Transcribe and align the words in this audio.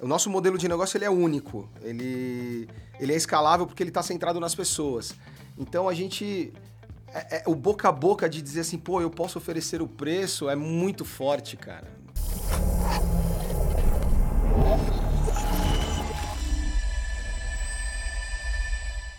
o 0.00 0.06
nosso 0.06 0.28
modelo 0.28 0.58
de 0.58 0.68
negócio 0.68 0.96
ele 0.96 1.04
é 1.04 1.10
único, 1.10 1.68
ele, 1.82 2.68
ele 3.00 3.12
é 3.12 3.16
escalável 3.16 3.66
porque 3.66 3.82
ele 3.82 3.90
está 3.90 4.02
centrado 4.02 4.38
nas 4.38 4.54
pessoas. 4.54 5.14
Então 5.58 5.88
a 5.88 5.94
gente 5.94 6.52
é, 7.08 7.38
é, 7.38 7.42
o 7.46 7.54
boca 7.54 7.88
a 7.88 7.92
boca 7.92 8.28
de 8.28 8.42
dizer 8.42 8.60
assim, 8.60 8.78
pô, 8.78 9.00
eu 9.00 9.10
posso 9.10 9.38
oferecer 9.38 9.80
o 9.80 9.88
preço 9.88 10.50
é 10.50 10.56
muito 10.56 11.04
forte, 11.04 11.56
cara. 11.56 11.96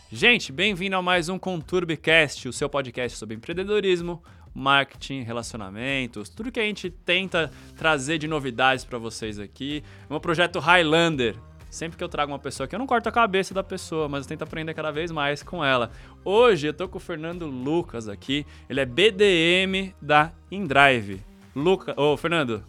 Gente, 0.10 0.52
bem-vindo 0.54 0.96
a 0.96 1.02
mais 1.02 1.28
um 1.28 1.38
Conturbcast, 1.38 2.48
o 2.48 2.54
seu 2.54 2.70
podcast 2.70 3.18
sobre 3.18 3.36
empreendedorismo, 3.36 4.24
marketing, 4.58 5.22
relacionamentos, 5.22 6.30
tudo 6.30 6.52
que 6.52 6.60
a 6.60 6.64
gente 6.64 6.90
tenta 6.90 7.52
trazer 7.78 8.18
de 8.18 8.28
novidades 8.28 8.84
para 8.84 8.98
vocês 8.98 9.38
aqui. 9.38 9.84
É 10.10 10.14
um 10.14 10.20
projeto 10.20 10.58
Highlander. 10.58 11.36
Sempre 11.70 11.98
que 11.98 12.04
eu 12.04 12.10
trago 12.10 12.32
uma 12.32 12.40
pessoa 12.40 12.66
aqui, 12.66 12.74
eu 12.74 12.80
não 12.80 12.88
corto 12.88 13.08
a 13.08 13.12
cabeça 13.12 13.54
da 13.54 13.62
pessoa, 13.62 14.08
mas 14.10 14.24
eu 14.24 14.30
tento 14.30 14.42
aprender 14.42 14.74
cada 14.74 14.90
vez 14.90 15.12
mais 15.12 15.44
com 15.44 15.64
ela. 15.64 15.92
Hoje 16.26 16.68
eu 16.68 16.74
tô 16.74 16.88
com 16.88 16.98
o 16.98 17.02
Fernando 17.02 17.46
Lucas 17.46 18.08
aqui. 18.08 18.48
Ele 18.68 18.80
é 18.80 18.86
BDM 18.86 19.94
da 20.02 20.32
InDrive. 20.50 21.22
Luca, 21.56 21.94
ô 22.00 22.14
oh, 22.14 22.18
Fernando, 22.18 22.64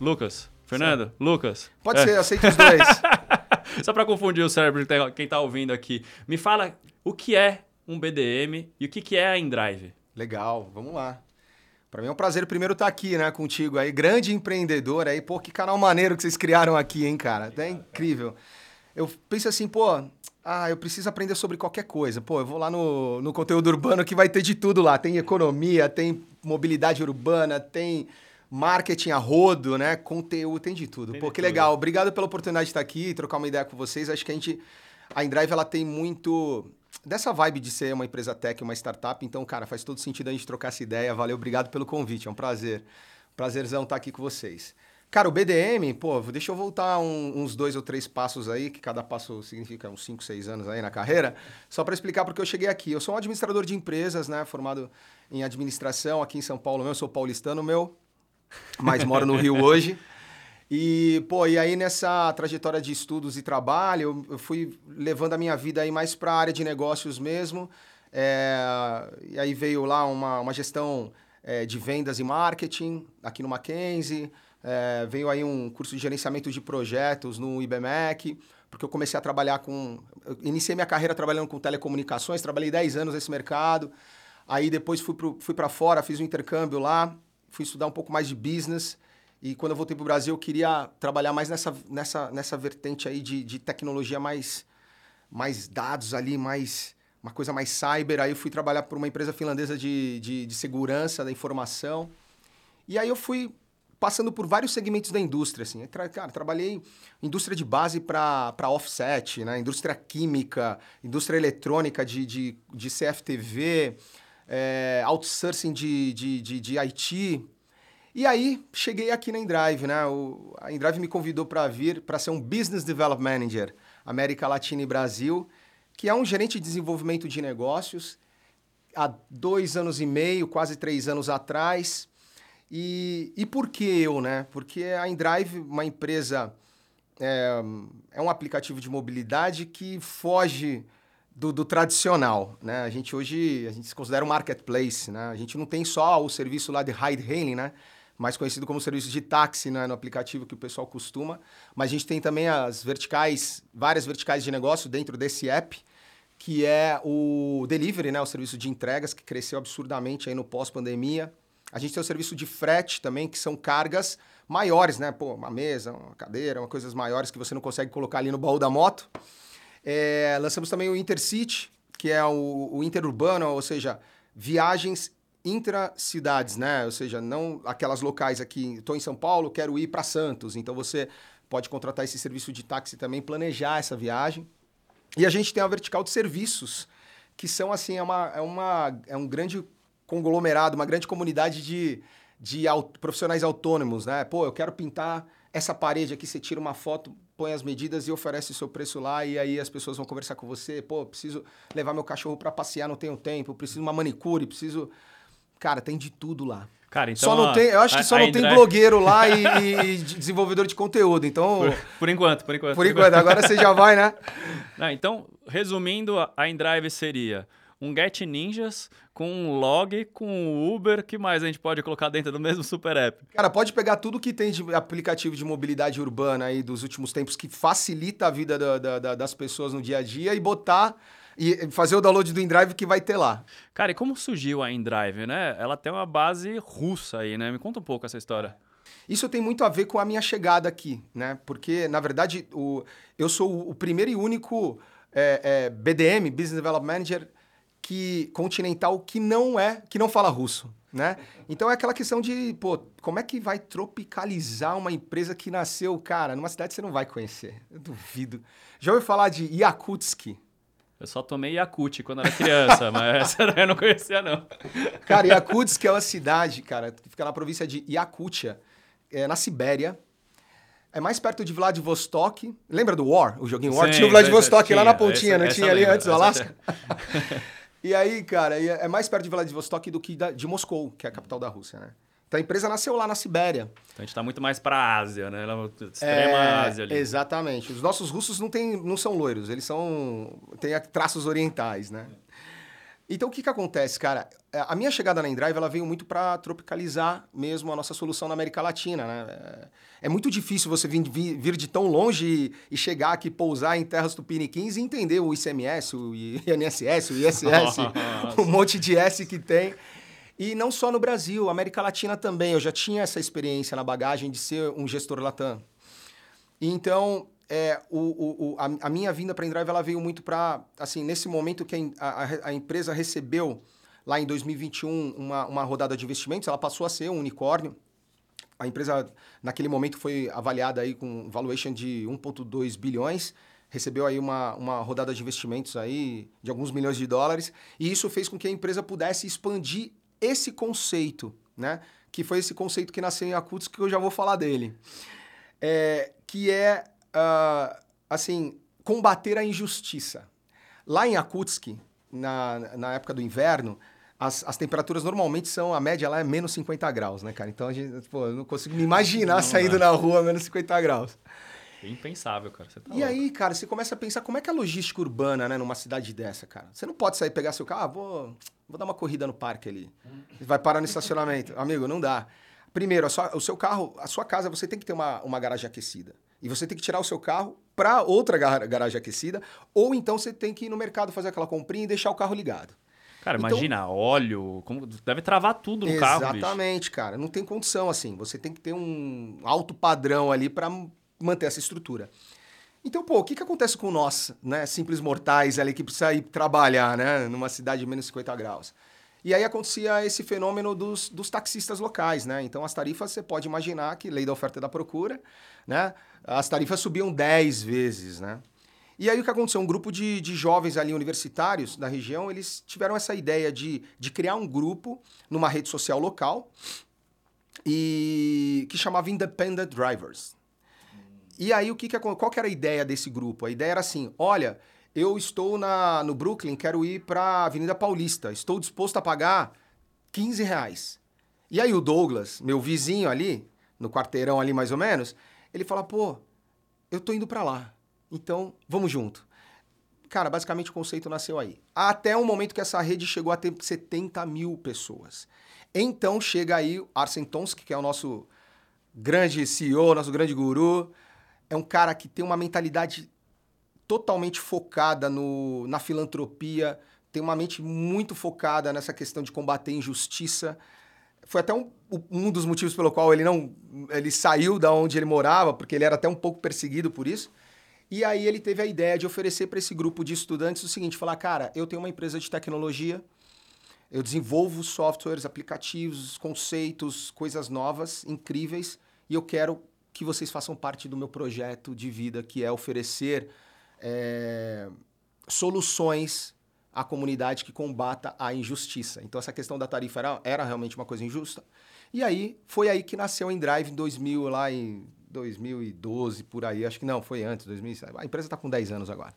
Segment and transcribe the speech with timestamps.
[0.00, 1.70] Lucas, Fernando, Lucas.
[1.82, 2.04] Pode é.
[2.04, 2.82] ser, aceito os dois.
[3.84, 6.04] Só para confundir o cérebro de quem tá ouvindo aqui.
[6.26, 9.92] Me fala o que é um BDM e o que, que é a InDrive.
[10.14, 11.20] Legal, vamos lá.
[11.94, 15.20] Para mim é um prazer primeiro estar tá aqui, né, contigo aí, grande empreendedor aí.
[15.20, 17.52] Pô, que canal maneiro que vocês criaram aqui, hein, cara?
[17.56, 18.34] É incrível.
[18.96, 20.02] Eu penso assim, pô,
[20.44, 22.20] ah, eu preciso aprender sobre qualquer coisa.
[22.20, 24.98] Pô, eu vou lá no, no conteúdo urbano que vai ter de tudo lá.
[24.98, 28.08] Tem economia, tem mobilidade urbana, tem
[28.50, 29.94] marketing a rodo, né?
[29.94, 31.12] Conteúdo, tem de tudo.
[31.12, 31.44] Tem Pô, que tudo.
[31.44, 31.72] legal.
[31.72, 34.10] Obrigado pela oportunidade de estar aqui, trocar uma ideia com vocês.
[34.10, 34.58] Acho que a gente,
[35.14, 36.68] a Indrive, ela tem muito
[37.04, 39.24] dessa vibe de ser uma empresa tech, uma startup.
[39.24, 41.14] Então, cara, faz todo sentido a gente trocar essa ideia.
[41.14, 42.28] Valeu, obrigado pelo convite.
[42.28, 42.84] É um prazer.
[43.36, 44.74] Prazerzão estar aqui com vocês.
[45.10, 48.80] Cara, o BDM, pô, deixa eu voltar um, uns dois ou três passos aí, que
[48.80, 51.36] cada passo significa uns cinco, seis anos aí na carreira,
[51.70, 52.90] só para explicar porque eu cheguei aqui.
[52.90, 54.90] Eu sou um administrador de empresas, né, formado
[55.30, 56.84] em administração aqui em São Paulo.
[56.84, 57.96] Eu sou paulistano meu,
[58.80, 59.96] mas moro no Rio hoje.
[60.70, 65.56] E, pô, e aí nessa trajetória de estudos e trabalho, eu fui levando a minha
[65.56, 67.70] vida aí mais para a área de negócios mesmo.
[68.12, 73.48] É, e aí veio lá uma, uma gestão é, de vendas e marketing aqui no
[73.48, 74.32] Mackenzie.
[74.62, 78.38] É, veio aí um curso de gerenciamento de projetos no IBMEC,
[78.70, 79.98] porque eu comecei a trabalhar com...
[80.42, 83.92] iniciei minha carreira trabalhando com telecomunicações, trabalhei 10 anos nesse mercado.
[84.48, 87.14] Aí depois fui para fui fora, fiz um intercâmbio lá,
[87.50, 88.96] fui estudar um pouco mais de business.
[89.44, 93.06] E quando eu voltei para o Brasil, eu queria trabalhar mais nessa, nessa, nessa vertente
[93.06, 94.64] aí de, de tecnologia mais,
[95.30, 98.20] mais dados ali, mais uma coisa mais cyber.
[98.20, 102.08] Aí eu fui trabalhar por uma empresa finlandesa de, de, de segurança da informação.
[102.88, 103.54] E aí eu fui
[104.00, 105.64] passando por vários segmentos da indústria.
[105.64, 105.86] Assim.
[105.88, 106.80] Cara, trabalhei
[107.22, 109.58] indústria de base para offset, né?
[109.58, 113.98] indústria química, indústria eletrônica de, de, de CFTV,
[114.48, 117.53] é, outsourcing de, de, de, de IT.
[118.14, 120.06] E aí, cheguei aqui na InDrive, né?
[120.06, 123.74] O, a InDrive me convidou para vir para ser um Business Development Manager,
[124.06, 125.48] América Latina e Brasil,
[125.96, 128.16] que é um gerente de desenvolvimento de negócios,
[128.94, 132.08] há dois anos e meio, quase três anos atrás.
[132.70, 134.46] E, e por que eu, né?
[134.52, 136.54] Porque a InDrive, uma empresa,
[137.18, 137.60] é,
[138.12, 140.86] é um aplicativo de mobilidade que foge
[141.34, 142.82] do, do, tradicional, né?
[142.82, 145.30] A gente hoje a gente se considera um marketplace, né?
[145.30, 147.72] A gente não tem só o serviço lá de ride hailing, né?
[148.16, 151.40] Mais conhecido como serviço de táxi né, no aplicativo que o pessoal costuma.
[151.74, 155.82] Mas a gente tem também as verticais, várias verticais de negócio dentro desse app,
[156.38, 161.32] que é o delivery, né, o serviço de entregas, que cresceu absurdamente aí no pós-pandemia.
[161.72, 165.10] A gente tem o serviço de frete também, que são cargas maiores, né?
[165.10, 168.38] Pô, uma mesa, uma cadeira, uma coisas maiores que você não consegue colocar ali no
[168.38, 169.10] baú da moto.
[169.84, 173.98] É, lançamos também o Intercity, que é o, o interurbano, ou seja,
[174.34, 175.10] viagens
[175.44, 176.84] intracidades, né?
[176.84, 180.56] Ou seja, não aquelas locais aqui, estou em São Paulo, quero ir para Santos.
[180.56, 181.08] Então você
[181.48, 184.48] pode contratar esse serviço de táxi também, planejar essa viagem.
[185.16, 186.88] E a gente tem a vertical de serviços,
[187.36, 189.62] que são assim, é, uma, é, uma, é um grande
[190.06, 192.02] conglomerado, uma grande comunidade de,
[192.40, 192.64] de
[193.00, 194.24] profissionais autônomos, né?
[194.24, 198.12] Pô, eu quero pintar essa parede aqui, você tira uma foto, põe as medidas e
[198.12, 200.82] oferece o seu preço lá, e aí as pessoas vão conversar com você.
[200.82, 201.44] Pô, preciso
[201.74, 204.90] levar meu cachorro para passear, não tenho tempo, preciso uma manicure, preciso
[205.64, 206.68] Cara, tem de tudo lá.
[206.90, 209.44] Cara, então, só não tem, eu acho que só não tem blogueiro lá e,
[209.96, 211.26] e, desenvolvedor de conteúdo.
[211.26, 212.74] Então, por, por, enquanto, por enquanto.
[212.74, 214.12] Por enquanto, agora você já vai, né?
[214.76, 217.48] Não, então, resumindo, a InDrive seria
[217.80, 222.10] um Get Ninjas com um log, com um Uber, que mais a gente pode colocar
[222.10, 223.24] dentro do mesmo super app?
[223.34, 227.36] Cara, pode pegar tudo que tem de aplicativo de mobilidade urbana aí dos últimos tempos
[227.36, 230.94] que facilita a vida da, da, das pessoas no dia a dia e botar
[231.36, 233.44] e fazer o download do InDrive que vai ter lá.
[233.72, 235.56] Cara, e como surgiu a InDrive, né?
[235.58, 237.50] Ela tem uma base russa aí, né?
[237.50, 238.56] Me conta um pouco essa história.
[239.08, 241.38] Isso tem muito a ver com a minha chegada aqui, né?
[241.44, 242.84] Porque, na verdade, o,
[243.18, 244.78] eu sou o primeiro e único
[245.12, 247.28] é, é, BDM, Business Development Manager,
[247.82, 250.72] que, continental, que não é, que não fala russo.
[250.94, 251.16] né?
[251.48, 255.98] Então é aquela questão de, pô, como é que vai tropicalizar uma empresa que nasceu,
[255.98, 257.60] cara, numa cidade que você não vai conhecer?
[257.68, 258.42] Eu duvido.
[258.78, 260.36] Já ouviu falar de Yakutsk?
[261.04, 264.46] Eu só tomei Yakut quando era criança, mas essa eu não conhecia, não.
[265.06, 268.58] Cara, Yakutsk é uma cidade, cara, que fica na província de Yakutia,
[269.12, 269.98] é, na Sibéria.
[270.90, 272.56] É mais perto de Vladivostok.
[272.70, 273.88] Lembra do War, o joguinho War?
[273.88, 276.06] Sim, tinha o Vladivostok tinha, lá na pontinha, essa- não essa tinha ali lembra, antes
[276.06, 276.56] do Alasca?
[277.84, 281.10] e aí, cara, e é mais perto de Vladivostok do que de Moscou, que é
[281.10, 281.90] a capital da Rússia, né?
[282.34, 283.70] Então a empresa nasceu lá na Sibéria.
[283.92, 285.44] Então a gente tá muito mais pra Ásia, né?
[285.44, 286.94] Ela- Extrema Ásia ali.
[286.94, 287.70] É, Exatamente.
[287.70, 290.36] Os nossos russos não, tem, não são loiros, eles são.
[290.58, 292.06] têm traços orientais, né?
[293.08, 294.28] Então o que, que acontece, cara?
[294.52, 298.26] É, A minha chegada na Endrive ela veio muito para tropicalizar mesmo a nossa solução
[298.26, 299.26] na América Latina, né?
[299.28, 299.68] É-
[300.02, 303.84] É muito difícil você vir, vir- de tão longe e, e chegar aqui, pousar em
[303.84, 307.92] terras tupiniquins e entender o ICMS, o INSS, o ISS, Nossa.
[308.38, 309.74] um monte de S que tem.
[310.38, 312.52] E não só no Brasil, América Latina também.
[312.52, 315.62] Eu já tinha essa experiência na bagagem de ser um gestor Latam.
[316.60, 320.22] Então, é, o, o- o- a, a minha vinda para a Endrive ela veio muito
[320.22, 323.62] para, assim, nesse momento que a- a- a empresa recebeu,
[324.06, 327.76] lá em 2021, uma, uma rodada de investimentos, ela passou a ser um unicórnio.
[328.58, 329.10] A empresa,
[329.42, 333.34] naquele momento, foi avaliada aí com valuation de 1,2 bilhões,
[333.68, 338.08] recebeu aí uma, uma rodada de investimentos aí de alguns milhões de dólares, e isso
[338.08, 339.90] fez com que a empresa pudesse expandir
[340.24, 341.80] esse conceito, né?
[342.10, 344.76] Que foi esse conceito que nasceu em Yakutsk, que eu já vou falar dele
[345.66, 347.80] é, que é, ah,
[348.10, 350.28] assim, combater a injustiça.
[350.86, 351.68] Lá em Yakutsk,
[352.12, 353.78] na, na época do inverno,
[354.20, 357.48] as, as temperaturas normalmente são, a média lá é menos 50 graus, né, cara?
[357.48, 359.86] Então, a gente, pô, eu não consigo me imaginar Não saindo dá.
[359.86, 361.18] na rua a menos 50 graus.
[361.88, 362.68] Impensável, cara.
[362.68, 363.04] Tá E louco.
[363.06, 365.74] aí, cara, você começa a pensar como é que é a logística urbana, né, numa
[365.74, 366.68] cidade dessa, cara.
[366.72, 368.36] Você não pode sair pegar seu carro, ah, vou,
[368.68, 369.90] vou dar uma corrida no parque ali.
[370.40, 371.52] Vai parar no estacionamento.
[371.58, 372.26] Amigo, não dá.
[372.72, 375.66] Primeiro, sua- o seu carro, a sua casa, você tem que ter uma, uma garagem
[375.66, 376.14] aquecida.
[376.42, 379.40] E você tem que tirar o seu carro para outra gar- garagem aquecida,
[379.72, 382.34] ou então você tem que ir no mercado fazer aquela comprinha e deixar o carro
[382.34, 382.74] ligado.
[383.22, 386.36] Cara, Então- imagina, óleo, como- deve travar tudo no carro, bicho.
[386.36, 387.16] Exatamente, cara.
[387.16, 388.14] Não tem condição assim.
[388.16, 390.68] Você tem que ter um alto padrão ali para
[391.20, 392.10] manter essa estrutura.
[392.84, 396.22] Então, pô, o que, que acontece com nós, né, simples mortais ali que precisa ir
[396.22, 398.74] trabalhar, né, numa cidade de menos 50 graus?
[399.24, 402.42] E aí acontecia esse fenômeno dos, dos taxistas locais, né?
[402.42, 405.18] Então as tarifas, você pode imaginar que lei da oferta e da procura,
[405.66, 405.94] né?
[406.22, 408.42] As tarifas subiam 10 vezes, né?
[408.98, 409.62] E aí o que aconteceu?
[409.62, 414.10] Um grupo de, de jovens ali universitários da região, eles tiveram essa ideia de, de
[414.10, 416.50] criar um grupo numa rede social local
[417.64, 420.33] e que chamava Independent Drivers.
[421.38, 423.46] E aí o que, que qual que era a ideia desse grupo?
[423.46, 424.58] A ideia era assim, olha,
[424.94, 429.52] eu estou na, no Brooklyn, quero ir para Avenida Paulista, estou disposto a pagar
[430.12, 431.00] 15 reais.
[431.50, 435.14] E aí o Douglas, meu vizinho ali, no quarteirão ali mais ou menos,
[435.52, 436.18] ele fala, pô,
[436.90, 437.74] eu tô indo para lá,
[438.10, 439.26] então vamos junto.
[440.08, 441.60] Cara, basicamente o conceito nasceu aí.
[441.74, 445.26] Até o momento que essa rede chegou a ter 70 mil pessoas.
[445.74, 448.28] Então chega aí Arsen Tomsk, que é o nosso
[448.94, 450.92] grande CEO, nosso grande guru.
[451.54, 453.08] É um cara que tem uma mentalidade
[453.86, 456.78] totalmente focada no, na filantropia,
[457.12, 460.58] tem uma mente muito focada nessa questão de combater injustiça.
[461.26, 461.70] Foi até um,
[462.10, 463.54] um dos motivos pelo qual ele não
[463.90, 467.30] ele saiu da onde ele morava, porque ele era até um pouco perseguido por isso.
[467.88, 470.96] E aí ele teve a ideia de oferecer para esse grupo de estudantes o seguinte,
[470.96, 473.00] falar, cara, eu tenho uma empresa de tecnologia,
[473.92, 479.62] eu desenvolvo softwares, aplicativos, conceitos, coisas novas, incríveis, e eu quero
[479.94, 483.30] que vocês façam parte do meu projeto de vida, que é oferecer
[483.78, 484.68] é,
[485.28, 486.34] soluções
[486.72, 489.00] à comunidade que combata a injustiça.
[489.04, 491.44] Então, essa questão da tarifa era, era realmente uma coisa injusta.
[491.92, 496.66] E aí, foi aí que nasceu a Endrive em 2000, lá em 2012, por aí.
[496.66, 497.92] Acho que não, foi antes, 2007.
[497.96, 499.14] A empresa está com 10 anos agora,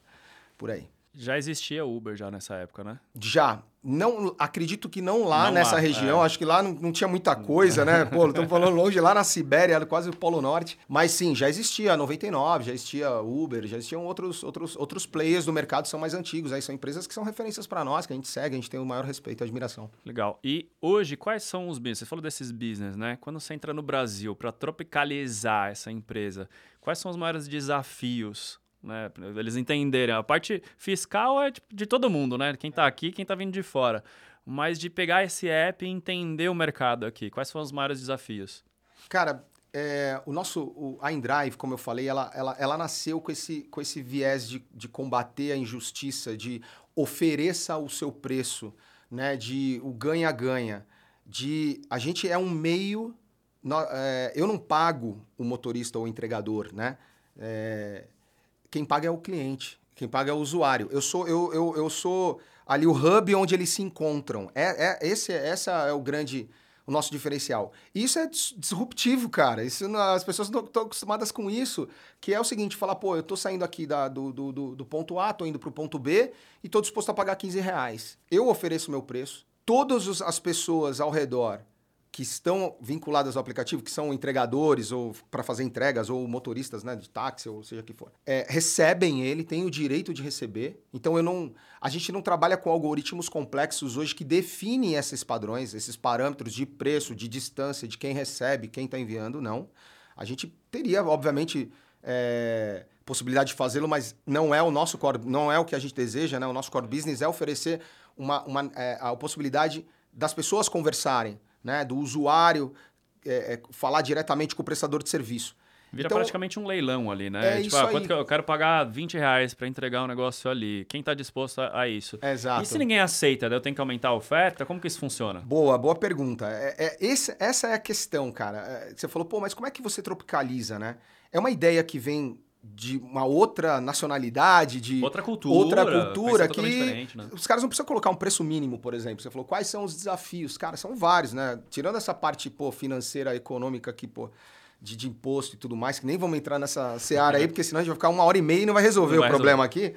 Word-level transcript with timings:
por 0.56 0.70
aí. 0.70 0.88
Já 1.20 1.36
existia 1.36 1.84
Uber 1.84 2.16
já 2.16 2.30
nessa 2.30 2.54
época, 2.56 2.84
né? 2.84 3.00
Já. 3.20 3.64
Não, 3.84 4.36
acredito 4.38 4.88
que 4.88 5.02
não 5.02 5.24
lá 5.24 5.46
Não 5.46 5.54
nessa 5.54 5.76
lá, 5.76 5.82
região. 5.82 6.22
é. 6.22 6.26
Acho 6.26 6.38
que 6.38 6.46
lá 6.46 6.62
não, 6.62 6.74
não 6.74 6.92
tinha 6.92 7.08
muita 7.08 7.36
coisa, 7.36 7.84
né? 7.84 8.06
Pô, 8.06 8.28
estamos 8.28 8.48
falando 8.50 8.76
longe, 8.76 9.00
lá 9.00 9.16
na 9.16 9.24
Sibéria, 9.24 9.84
quase 9.86 10.10
o 10.10 10.16
Polo 10.16 10.42
Norte. 10.44 10.78
Mas 10.88 11.12
sim, 11.12 11.34
já 11.34 11.50
existia 11.50 11.98
99, 11.98 12.66
já 12.66 12.74
existia 12.74 13.20
Uber, 13.22 13.66
já 13.66 13.78
existiam 13.78 14.06
outros, 14.06 14.44
outros, 14.44 14.76
outros 14.76 15.08
players 15.08 15.46
do 15.46 15.52
mercado 15.54 15.84
que 15.86 15.90
são 15.90 16.00
mais 16.00 16.14
antigos. 16.14 16.54
Aí 16.54 16.62
são 16.62 16.76
empresas 16.76 17.08
que 17.08 17.14
são 17.16 17.24
referências 17.24 17.66
para 17.66 17.84
nós, 17.84 18.06
que 18.06 18.14
a 18.14 18.16
gente 18.16 18.28
segue, 18.28 18.56
a 18.56 18.60
gente 18.60 18.70
tem 18.70 18.80
o 18.80 18.86
maior 18.86 19.04
respeito 19.04 19.42
e 19.42 19.44
admiração. 19.44 19.90
Legal. 20.06 20.40
E 20.44 20.70
hoje, 20.80 21.18
quais 21.18 21.42
são 21.42 21.68
os 21.68 21.80
business? 21.80 22.00
Você 22.00 22.06
falou 22.06 22.22
desses 22.22 22.52
business, 22.52 22.96
né? 22.96 23.18
Quando 23.20 23.40
você 23.40 23.56
entra 23.56 23.74
no 23.74 23.82
Brasil 23.82 24.36
para 24.36 24.52
tropicalizar 24.52 25.72
essa 25.72 25.92
empresa, 25.92 26.48
quais 26.80 27.00
são 27.00 27.10
os 27.10 27.18
maiores 27.18 27.48
desafios? 27.48 28.60
Né? 28.82 29.12
Eles 29.36 29.56
entenderem. 29.56 30.14
A 30.16 30.24
parte 30.24 30.62
fiscal 30.78 31.42
é 31.42 31.52
tipo, 31.52 31.76
de 31.76 31.86
todo 31.86 32.10
mundo, 32.10 32.38
né? 32.38 32.56
Quem 32.56 32.72
tá 32.72 32.86
aqui, 32.88 33.12
quem 33.12 33.26
tá 33.26 33.36
vindo 33.36 33.52
de 33.52 33.64
fora. 33.64 34.04
Mas 34.46 34.80
de 34.80 34.90
pegar 34.90 35.24
esse 35.24 35.50
app 35.50 35.86
e 35.86 35.90
entender 35.90 36.48
o 36.50 36.56
mercado 36.56 37.06
aqui. 37.06 37.30
Quais 37.30 37.50
são 37.50 37.60
os 37.62 37.72
maiores 37.72 38.00
desafios? 38.00 38.64
Cara, 39.10 39.46
é, 39.74 40.22
o 40.26 40.32
nosso, 40.32 40.62
o, 40.64 40.98
a 41.02 41.12
Endrive, 41.12 41.58
como 41.58 41.74
eu 41.74 41.78
falei, 41.78 42.08
ela, 42.08 42.32
ela, 42.34 42.56
ela 42.58 42.78
nasceu 42.78 43.20
com 43.20 43.32
esse, 43.32 43.64
com 43.64 43.82
esse 43.82 44.02
viés 44.02 44.48
de, 44.48 44.66
de 44.74 44.88
combater 44.88 45.52
a 45.52 45.58
injustiça, 45.58 46.38
de 46.38 46.62
ofereça 46.96 47.78
o 47.78 47.90
seu 47.90 48.12
preço, 48.12 48.74
né, 49.12 49.36
de 49.38 49.80
o 49.84 49.92
ganha-ganha. 49.94 50.86
de 51.26 51.82
a 51.90 51.98
gente 52.00 52.28
é 52.30 52.38
um 52.38 52.50
meio. 52.50 53.14
nó- 53.62 53.86
é, 53.90 54.32
eu 54.36 54.48
não 54.48 54.58
pago 54.58 55.22
o 55.38 55.44
motorista 55.44 56.00
ou 56.00 56.06
o 56.06 56.08
entregador, 56.08 56.74
né? 56.74 56.98
É, 57.38 58.08
quem 58.78 58.86
paga 58.86 59.08
é 59.08 59.12
o 59.12 59.18
cliente, 59.18 59.80
quem 59.96 60.08
paga 60.08 60.30
é 60.30 60.34
o 60.34 60.38
usuário. 60.38 60.88
Eu 60.92 61.02
sou, 61.02 61.28
eu, 61.28 61.52
eu, 61.52 61.74
eu 61.76 61.90
sou 61.90 62.40
ali 62.64 62.86
o 62.86 62.92
hub 62.92 63.34
onde 63.34 63.56
eles 63.56 63.70
se 63.72 63.82
encontram. 63.82 64.52
É, 64.54 65.00
é, 65.04 65.08
esse, 65.08 65.34
essa 65.34 65.72
é 65.88 65.92
o 65.92 66.00
grande, 66.00 66.48
o 66.86 66.92
nosso 66.92 67.12
diferencial. 67.12 67.72
Isso 67.96 68.20
é 68.20 68.28
dis- 68.28 68.54
disruptivo, 68.56 69.30
cara. 69.30 69.64
Isso, 69.64 69.84
as 69.98 70.24
pessoas 70.24 70.52
não 70.52 70.64
estão 70.64 70.84
acostumadas 70.84 71.32
com 71.32 71.50
isso, 71.50 71.90
que 72.22 72.36
é 72.36 72.40
o 72.40 72.44
seguinte, 72.44 72.76
falar, 72.76 72.96
pô, 72.98 73.16
eu 73.16 73.24
tô 73.24 73.36
saindo 73.36 73.66
aqui 73.66 73.88
da- 73.88 74.08
do, 74.08 74.32
do, 74.32 74.76
do, 74.76 74.86
ponto 74.86 75.18
A, 75.18 75.34
tô 75.34 75.44
indo 75.48 75.58
pro 75.58 75.72
ponto 75.72 75.98
B 75.98 76.32
e 76.64 76.70
tô 76.70 76.80
disposto 76.80 77.10
a 77.10 77.16
pagar 77.16 77.36
15 77.36 77.60
reais. 77.60 78.16
Eu 78.30 78.48
ofereço 78.48 78.92
meu 78.92 79.02
preço. 79.02 79.44
Todas 79.66 80.22
as 80.22 80.38
pessoas 80.38 81.02
ao 81.02 81.10
redor 81.10 81.62
que 82.12 82.24
estão 82.24 82.76
vinculadas 82.82 83.36
ao 83.36 83.42
aplicativo, 83.42 83.84
que 83.84 83.92
são 83.92 84.14
entregadores 84.14 84.92
ou 84.92 85.16
para 85.30 85.44
fazer 85.44 85.64
entregas 85.64 86.10
ou 86.10 86.28
motoristas, 86.28 86.84
né, 86.84 86.96
de 86.96 87.10
táxi 87.10 87.48
ou 87.48 87.64
seja 87.64 87.84
que 87.84 87.94
for, 87.94 88.12
é, 88.26 88.46
recebem 88.50 89.22
ele, 89.24 89.44
têm 89.44 89.66
o 89.66 89.72
direito 89.72 90.14
de 90.14 90.24
receber. 90.24 90.84
Então 90.94 91.18
eu 91.18 91.24
não, 91.24 91.54
a 91.80 91.90
gente 91.90 92.12
não 92.12 92.22
trabalha 92.22 92.58
com 92.58 92.70
algoritmos 92.70 93.30
complexos 93.30 93.98
hoje 93.98 94.16
que 94.16 94.24
definem 94.24 94.96
esses 94.96 95.24
padrões, 95.24 95.74
esses 95.74 95.96
parâmetros 95.96 96.54
de 96.54 96.66
preço, 96.66 97.16
de 97.16 97.28
distância, 97.28 97.88
de 97.88 97.98
quem 97.98 98.14
recebe, 98.14 98.68
quem 98.68 98.86
está 98.86 98.98
enviando, 98.98 99.42
não. 99.42 99.70
A 100.16 100.26
gente 100.26 100.48
teria, 100.72 101.04
obviamente, 101.04 101.72
é, 102.02 102.86
possibilidade 103.06 103.50
de 103.50 103.56
fazê-lo, 103.56 103.88
mas 103.88 104.16
não 104.26 104.54
é 104.54 104.62
o 104.62 104.72
nosso 104.72 104.98
core, 104.98 105.20
não 105.24 105.52
é 105.52 105.60
o 105.60 105.66
que 105.66 105.76
a 105.76 105.80
gente 105.80 105.94
deseja, 105.94 106.40
né? 106.40 106.48
O 106.48 106.54
nosso 106.54 106.72
core 106.72 106.88
business 106.88 107.22
é 107.22 107.28
oferecer 107.28 107.82
uma, 108.18 108.44
uma, 108.44 108.72
é, 108.76 108.98
a 109.00 109.16
possibilidade 109.16 109.86
das 110.12 110.34
pessoas 110.34 110.68
conversarem, 110.68 111.40
né? 111.64 111.84
Do 111.86 111.98
usuário 111.98 112.74
é, 113.26 113.54
é, 113.56 113.62
falar 113.72 114.02
diretamente 114.02 114.56
com 114.56 114.62
o 114.62 114.66
prestador 114.66 115.02
de 115.04 115.10
serviço. 115.10 115.56
Vira 115.92 116.08
Então, 116.08 116.18
praticamente 116.18 116.60
um 116.60 116.68
leilão 116.68 117.10
ali, 117.10 117.30
né? 117.30 117.60
é 117.60 117.62
tipo, 117.62 117.76
ah, 117.78 117.88
quanto 117.88 118.08
que 118.08 118.12
eu, 118.14 118.26
quero 118.26 118.44
pagar 118.44 118.84
20 118.84 119.18
reais 119.18 119.54
pra 119.54 119.68
entregar 119.68 120.04
um 120.04 120.08
negócio 120.08 120.52
ali. 120.52 120.86
Quem 120.90 121.02
tá 121.02 121.14
disposto 121.14 121.62
a, 121.62 121.82
a 121.82 121.88
isso? 121.88 122.20
Exato. 122.22 122.62
E 122.64 122.66
se 122.66 122.78
ninguém 122.78 123.00
aceita, 123.00 123.46
eu 123.46 123.62
tenho 123.62 123.74
que 123.74 123.80
aumentar 123.80 124.10
a 124.10 124.14
oferta? 124.14 124.66
Como 124.66 124.82
que 124.82 124.88
isso 124.88 125.00
funciona? 125.00 125.40
Boa, 125.40 125.78
boa 125.78 125.96
pergunta. 125.96 126.46
É, 126.50 126.76
é- 126.78 126.98
esse- 127.00 127.36
essa 127.40 127.68
é 127.68 127.74
a 127.74 127.80
questão, 127.80 128.30
cara. 128.34 128.58
É, 128.58 128.94
você 128.96 129.08
falou, 129.08 129.26
pô, 129.26 129.40
mas 129.40 129.54
como 129.54 129.66
é 129.66 129.72
que 129.72 129.82
você 129.82 130.02
tropicaliza, 130.02 130.78
né? 130.78 130.98
É 131.32 131.40
uma 131.40 131.50
ideia 131.50 131.82
que 131.86 131.98
vem 131.98 132.38
de 132.64 132.98
uma 132.98 133.24
outra 133.26 133.80
nacionalidade, 133.80 134.82
de 134.82 135.02
Outra 135.04 135.22
cultura. 135.22 135.56
outra 135.56 135.86
cultura 135.86 136.48
que 136.48 136.62
né? 137.16 137.30
os 137.32 137.48
caras 137.48 137.64
não 137.64 137.70
precisam 137.70 137.86
colocar 137.86 138.10
um 138.10 138.16
preço 138.16 138.44
mínimo, 138.44 138.78
por 138.78 138.94
exemplo. 138.94 139.22
Você 139.22 139.30
falou 139.30 139.46
quais 139.46 139.68
são 139.68 139.84
os 139.84 139.96
desafios, 139.96 140.58
cara, 140.58 140.76
são 140.76 140.96
vários, 140.96 141.34
né? 141.34 141.60
Tirando 141.70 141.96
essa 141.98 142.14
parte 142.14 142.50
pô, 142.50 142.72
financeira, 142.72 143.36
econômica 143.36 143.92
aqui, 143.92 144.06
pô, 144.08 144.30
de, 144.82 144.96
de 144.96 145.08
imposto 145.08 145.56
e 145.56 145.58
tudo 145.58 145.76
mais, 145.76 146.00
que 146.00 146.06
nem 146.06 146.18
vamos 146.18 146.38
entrar 146.38 146.60
nessa 146.60 147.00
seara 147.00 147.38
aí, 147.38 147.48
porque 147.48 147.64
senão 147.64 147.80
a 147.80 147.84
gente 147.84 147.90
vai 147.90 147.96
ficar 147.96 148.10
uma 148.10 148.24
hora 148.24 148.38
e 148.38 148.42
meia 148.42 148.64
e 148.64 148.66
não 148.66 148.74
vai 148.74 148.84
resolver 148.84 149.14
Não 149.16 149.20
o 149.20 149.22
vai 149.22 149.30
problema 149.30 149.64
aqui. 149.64 149.96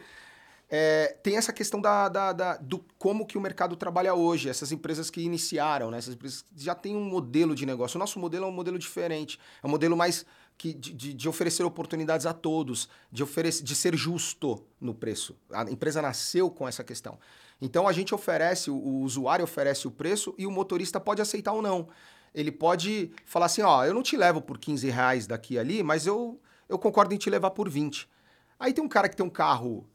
É, 0.72 1.16
tem 1.20 1.36
essa 1.36 1.52
questão 1.52 1.80
da, 1.80 2.08
da- 2.08 2.32
da- 2.32 2.56
do 2.58 2.84
como 2.96 3.26
que 3.26 3.36
o 3.36 3.40
mercado 3.40 3.74
trabalha 3.74 4.14
hoje, 4.14 4.48
essas 4.48 4.70
empresas 4.70 5.10
que 5.10 5.20
iniciaram, 5.20 5.90
né? 5.90 5.98
essas 5.98 6.14
empresas 6.14 6.44
já 6.56 6.76
têm 6.76 6.94
um 6.94 7.02
modelo 7.04 7.56
de 7.56 7.66
negócio. 7.66 7.96
O 7.96 7.98
nosso 7.98 8.20
modelo 8.20 8.44
é 8.44 8.48
um 8.48 8.52
modelo 8.52 8.78
diferente, 8.78 9.36
é 9.60 9.66
um 9.66 9.70
modelo 9.70 9.96
mais 9.96 10.24
que, 10.60 10.74
de, 10.74 11.14
de- 11.14 11.26
oferecer 11.26 11.64
oportunidades 11.64 12.26
a 12.26 12.34
todos, 12.34 12.86
de, 13.10 13.22
oferecer, 13.22 13.64
de 13.64 13.74
ser 13.74 13.96
justo 13.96 14.62
no 14.78 14.92
preço. 14.92 15.34
A 15.50 15.62
empresa 15.62 16.02
nasceu 16.02 16.50
com 16.50 16.68
essa 16.68 16.84
questão. 16.84 17.18
Então 17.62 17.88
a 17.88 17.92
gente 17.94 18.14
oferece, 18.14 18.70
o, 18.70 18.98
usuário 18.98 19.42
oferece 19.42 19.88
o 19.88 19.90
preço 19.90 20.34
e 20.36 20.46
o 20.46 20.50
motorista 20.50 21.00
pode 21.00 21.22
aceitar 21.22 21.54
ou 21.54 21.62
não. 21.62 21.88
Ele 22.34 22.52
pode 22.52 23.10
falar 23.24 23.46
assim, 23.46 23.62
ó, 23.62 23.86
eu 23.86 23.94
não 23.94 24.02
te 24.02 24.18
levo 24.18 24.42
por 24.42 24.58
15 24.58 24.90
reais 24.90 25.26
daqui 25.26 25.58
ali, 25.58 25.82
mas 25.82 26.06
eu, 26.06 26.38
eu 26.68 26.78
concordo 26.78 27.14
em 27.14 27.16
te 27.16 27.30
levar 27.30 27.52
por 27.52 27.66
20. 27.66 28.06
Aí 28.58 28.74
tem 28.74 28.84
um 28.84 28.88
cara 28.88 29.08
que 29.08 29.16
tem 29.16 29.24
um 29.24 29.30
carro 29.30 29.88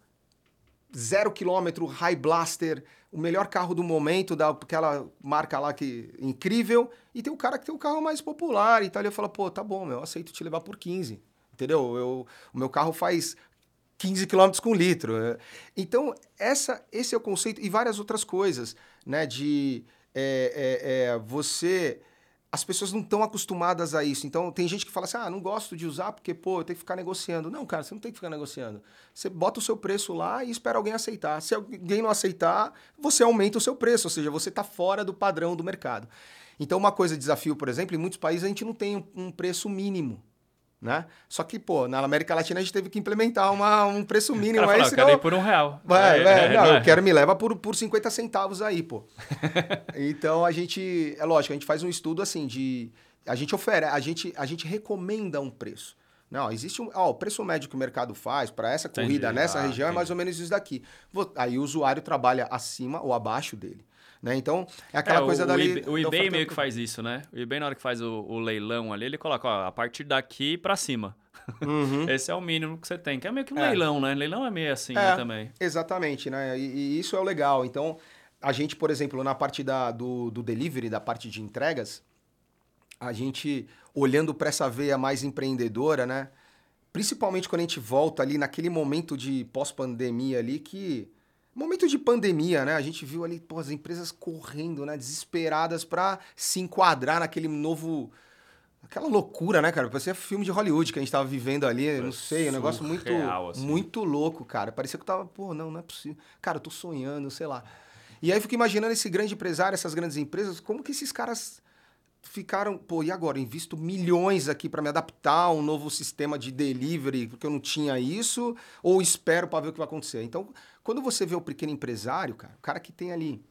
zero 0.96 1.32
quilômetro, 1.32 1.86
High 1.86 2.16
Blaster, 2.16 2.84
o 3.12 3.18
melhor 3.18 3.48
carro 3.48 3.74
do 3.74 3.84
momento, 3.84 4.36
daquela 4.36 5.08
marca 5.24 5.60
lá 5.60 5.74
que 5.74 6.14
incrível, 6.20 6.90
e 7.14 7.22
tem 7.22 7.32
o 7.32 7.38
cara 7.38 7.58
que 7.58 7.66
tem 7.66 7.74
o 7.74 7.78
carro 7.78 8.02
mais 8.02 8.22
popular 8.22 8.84
e 8.84 8.90
tal. 8.90 9.04
E 9.04 9.06
eu 9.06 9.12
falo, 9.12 9.30
pô, 9.30 9.50
tá 9.50 9.64
bom, 9.64 9.86
meu, 9.86 9.98
eu 9.98 10.04
aceito 10.04 10.34
te 10.34 10.44
levar 10.44 10.62
por 10.62 10.78
15. 10.78 11.22
Entendeu? 11.54 11.96
Eu, 11.96 12.28
o 12.54 12.58
meu 12.58 12.70
carro 12.70 12.92
faz 12.92 13.36
15 13.98 14.28
quilômetros 14.28 14.60
com 14.60 14.74
litro. 14.74 15.14
Então, 15.76 16.14
essa, 16.38 16.84
esse 16.92 17.16
é 17.16 17.18
o 17.18 17.22
conceito, 17.22 17.62
e 17.62 17.70
várias 17.70 18.00
outras 18.00 18.24
coisas, 18.24 18.76
né? 19.06 19.26
De 19.26 19.86
é, 20.14 20.52
é, 20.56 21.14
é, 21.14 21.18
você. 21.20 22.00
As 22.56 22.64
pessoas 22.64 22.94
não 22.94 23.02
estão 23.02 23.22
acostumadas 23.22 23.94
a 23.94 24.02
isso. 24.02 24.26
Então, 24.26 24.50
tem 24.50 24.66
gente 24.66 24.86
que 24.86 24.92
fala 24.92 25.04
assim: 25.04 25.18
ah, 25.18 25.30
não 25.30 25.42
gosto 25.42 25.76
de 25.76 25.86
usar 25.86 26.14
porque, 26.14 26.34
pô, 26.34 26.62
eu 26.62 26.64
tenho 26.64 26.76
que 26.76 26.80
ficar 26.80 26.96
negociando. 26.96 27.52
Não, 27.52 27.66
cara, 27.66 27.84
você 27.84 27.94
não 27.94 28.00
tem 28.00 28.14
que 28.14 28.18
ficar 28.18 28.30
negociando. 28.30 28.82
Você 29.14 29.28
bota 29.28 29.60
o 29.60 29.62
seu 29.62 29.76
preço 29.76 30.14
lá 30.14 30.42
e 30.42 30.52
espera 30.52 30.78
alguém 30.78 30.94
aceitar. 30.94 31.42
Se 31.42 31.54
alguém 31.54 32.02
não 32.02 32.10
aceitar, 32.10 32.72
você 32.98 33.24
aumenta 33.24 33.58
o 33.58 33.62
seu 33.62 33.76
preço, 33.76 34.08
ou 34.08 34.10
seja, 34.10 34.32
você 34.32 34.48
está 34.48 34.64
fora 34.64 35.04
do 35.04 35.14
padrão 35.14 35.54
do 35.54 35.66
mercado. 35.66 36.08
Então, 36.58 36.78
uma 36.78 36.94
coisa, 36.94 37.18
desafio, 37.18 37.58
por 37.58 37.68
exemplo, 37.68 37.94
em 37.94 38.00
muitos 38.00 38.18
países 38.18 38.46
a 38.46 38.48
gente 38.48 38.64
não 38.64 38.74
tem 38.74 38.96
um, 38.96 39.26
um 39.26 39.32
preço 39.34 39.68
mínimo. 39.68 40.24
Né? 40.82 41.06
Só 41.28 41.44
que, 41.44 41.58
pô, 41.58 41.88
na 41.88 42.00
América 42.00 42.36
Latina 42.36 42.60
a 42.60 42.64
gente 42.64 42.74
teve 42.74 42.90
que 42.90 43.00
implementar 43.00 43.52
uma, 43.52 43.86
um 43.86 44.04
preço 44.04 44.36
mínimo 44.36 44.70
aí, 44.70 44.78
fala, 44.78 44.80
eu 44.80 44.86
senão... 44.90 45.06
quero 45.06 45.18
ir 45.18 45.22
por 45.22 45.34
um 45.34 45.42
real. 45.42 45.82
Vai, 45.84 46.20
É, 46.20 46.24
vai, 46.24 46.46
é, 46.46 46.54
não, 46.54 46.66
não 46.66 46.74
é? 46.76 46.78
eu 46.78 46.84
quero 46.84 47.02
me 47.02 47.12
leva 47.12 47.36
por, 47.36 47.56
por 47.56 47.76
50 47.76 48.10
centavos 48.12 48.62
aí, 48.62 48.84
pô. 48.84 49.04
então 49.96 50.46
a 50.46 50.52
gente, 50.52 51.16
é 51.18 51.26
lógico, 51.26 51.54
a 51.54 51.56
gente 51.56 51.66
faz 51.66 51.82
um 51.82 51.90
estudo 51.90 52.22
assim 52.22 52.46
de 52.46 52.92
a 53.26 53.34
gente 53.34 53.56
oferece, 53.56 53.92
a 53.92 54.00
gente 54.00 54.34
a 54.38 54.46
gente 54.46 54.68
recomenda 54.68 55.42
um 55.42 55.50
preço. 55.50 55.98
Não, 56.30 56.52
existe 56.52 56.82
um, 56.82 56.90
ó, 56.94 57.10
o 57.10 57.14
preço 57.14 57.44
médio 57.44 57.70
que 57.70 57.76
o 57.76 57.80
mercado 57.80 58.14
faz 58.16 58.50
para 58.50 58.72
essa 58.72 58.88
Entendi, 58.88 59.08
corrida 59.08 59.32
nessa 59.32 59.60
ah, 59.60 59.68
região 59.68 59.88
é 59.88 59.92
mais 59.92 60.08
entendi. 60.08 60.12
ou 60.14 60.18
menos 60.18 60.40
isso 60.40 60.50
daqui. 60.50 60.84
Aí 61.36 61.58
o 61.58 61.64
usuário 61.64 62.02
trabalha 62.02 62.48
acima 62.50 63.02
ou 63.02 63.14
abaixo 63.14 63.56
dele, 63.56 63.86
né? 64.26 64.36
Então, 64.36 64.68
é 64.92 64.98
aquela 64.98 65.20
É, 65.22 65.24
coisa 65.26 65.44
o, 65.44 65.48
dali 65.48 65.84
O 65.88 65.98
eBay, 65.98 66.06
oferta- 66.08 66.32
meio 66.32 66.48
que 66.48 66.54
faz 66.54 66.76
isso, 66.76 67.02
né? 67.04 67.22
O 67.32 67.38
eBay, 67.40 67.60
na 67.60 67.68
hora 67.68 67.76
que 67.76 67.82
faz 67.82 68.02
o, 68.02 68.26
o 68.28 68.40
leilão 68.40 68.92
ali, 68.92 69.06
ele 69.06 69.18
coloca, 69.18 69.48
ó, 69.48 69.68
a 69.68 69.72
partir 69.72 70.04
daqui 70.04 70.58
pra 70.58 70.76
cima. 70.76 71.16
Uhum. 71.62 72.10
Esse 72.10 72.32
é 72.32 72.36
o 72.36 72.42
mínimo 72.42 72.78
que 72.78 72.88
você 72.88 72.98
tem. 72.98 73.20
Que 73.20 73.28
é 73.28 73.32
meio 73.32 73.46
que 73.46 73.54
um 73.54 73.60
É. 73.60 73.68
leilão, 73.70 74.02
né? 74.02 74.16
Leilão 74.16 74.44
é 74.46 74.50
meio 74.50 74.74
assim 74.74 74.94
É. 74.94 74.96
né, 74.96 75.16
também. 75.16 75.52
Exatamente, 75.60 76.30
né? 76.30 76.58
E, 76.58 76.64
e 76.96 77.00
isso 77.00 77.16
é 77.16 77.20
o 77.20 77.24
legal. 77.24 77.64
Então, 77.64 77.98
a 78.42 78.52
gente, 78.52 78.76
por 78.76 78.90
exemplo, 78.90 79.24
na 79.24 79.36
parte 79.36 79.64
da, 79.64 79.92
do, 79.92 80.32
do 80.32 80.42
delivery, 80.42 80.90
da 80.90 81.00
parte 81.00 81.30
de 81.30 81.42
entregas, 81.42 82.04
a 83.00 83.14
gente, 83.14 83.68
olhando 83.94 84.34
para 84.34 84.50
essa 84.50 84.68
veia 84.70 84.98
mais 84.98 85.24
empreendedora, 85.24 86.06
né? 86.08 86.30
Principalmente 86.92 87.48
quando 87.50 87.60
a 87.60 87.64
gente 87.64 87.80
volta 87.80 88.24
ali 88.24 88.38
naquele 88.38 88.70
momento 88.70 89.16
de 89.18 89.46
pós-pandemia 89.54 90.40
ali, 90.40 90.58
que. 90.60 91.08
Momento 91.56 91.88
de 91.88 91.98
pandemia, 91.98 92.66
né? 92.66 92.76
A 92.76 92.82
gente 92.82 93.06
viu 93.06 93.24
ali 93.24 93.40
pô, 93.40 93.58
as 93.58 93.70
empresas 93.70 94.12
correndo, 94.12 94.86
né? 94.86 94.98
Desesperadas 94.98 95.86
para 95.86 96.20
se 96.36 96.60
enquadrar 96.60 97.22
naquele 97.22 97.48
novo. 97.48 98.12
Aquela 98.84 99.08
loucura, 99.08 99.62
né, 99.62 99.72
cara? 99.72 99.88
Parecia 99.88 100.14
filme 100.14 100.44
de 100.44 100.52
Hollywood 100.52 100.92
que 100.92 101.00
a 101.00 101.02
gente 101.02 101.12
tava 101.12 101.24
vivendo 101.24 101.66
ali, 101.66 102.00
não 102.02 102.12
sei, 102.12 102.50
um 102.50 102.52
negócio 102.52 102.84
muito, 102.84 103.10
assim. 103.50 103.66
muito 103.66 104.04
louco, 104.04 104.44
cara. 104.44 104.70
Parecia 104.72 105.00
que 105.00 105.04
eu 105.04 105.08
tava, 105.08 105.26
pô, 105.26 105.54
não, 105.54 105.72
não 105.72 105.80
é 105.80 105.84
possível. 105.84 106.18
Cara, 106.42 106.58
eu 106.58 106.62
tô 106.62 106.70
sonhando, 106.70 107.32
sei 107.32 107.48
lá. 107.48 107.64
E 108.22 108.32
aí 108.32 108.38
eu 108.38 108.42
fico 108.42 108.54
imaginando 108.54 108.92
esse 108.92 109.10
grande 109.10 109.34
empresário, 109.34 109.76
essas 109.76 109.94
grandes 109.94 110.18
empresas, 110.18 110.60
como 110.60 110.84
que 110.84 110.92
esses 110.92 111.12
caras 111.12 111.62
ficaram, 112.30 112.78
pô, 112.78 113.04
e 113.04 113.12
agora? 113.12 113.40
Invisto 113.40 113.78
milhões 113.78 114.50
aqui 114.50 114.68
para 114.68 114.82
me 114.82 114.90
adaptar 114.90 115.44
a 115.46 115.52
um 115.52 115.62
novo 115.62 115.90
sistema 115.90 116.38
de 116.38 116.52
delivery, 116.52 117.28
porque 117.28 117.46
eu 117.46 117.50
não 117.50 117.60
tinha 117.60 118.00
isso, 118.00 118.56
ou 118.84 119.02
espero 119.02 119.48
para 119.48 119.62
ver 119.62 119.70
o 119.70 119.72
que 119.72 119.78
vai 119.78 119.88
acontecer. 119.88 120.24
Então, 120.24 120.50
quando 120.84 121.02
você 121.02 121.26
vê 121.26 121.36
o 121.36 121.42
pequeno 121.42 121.72
empresário, 121.72 122.36
cara, 122.36 122.54
o 122.58 122.62
cara 122.62 122.80
que 122.80 122.92
tem 122.92 123.12
ali. 123.12 123.44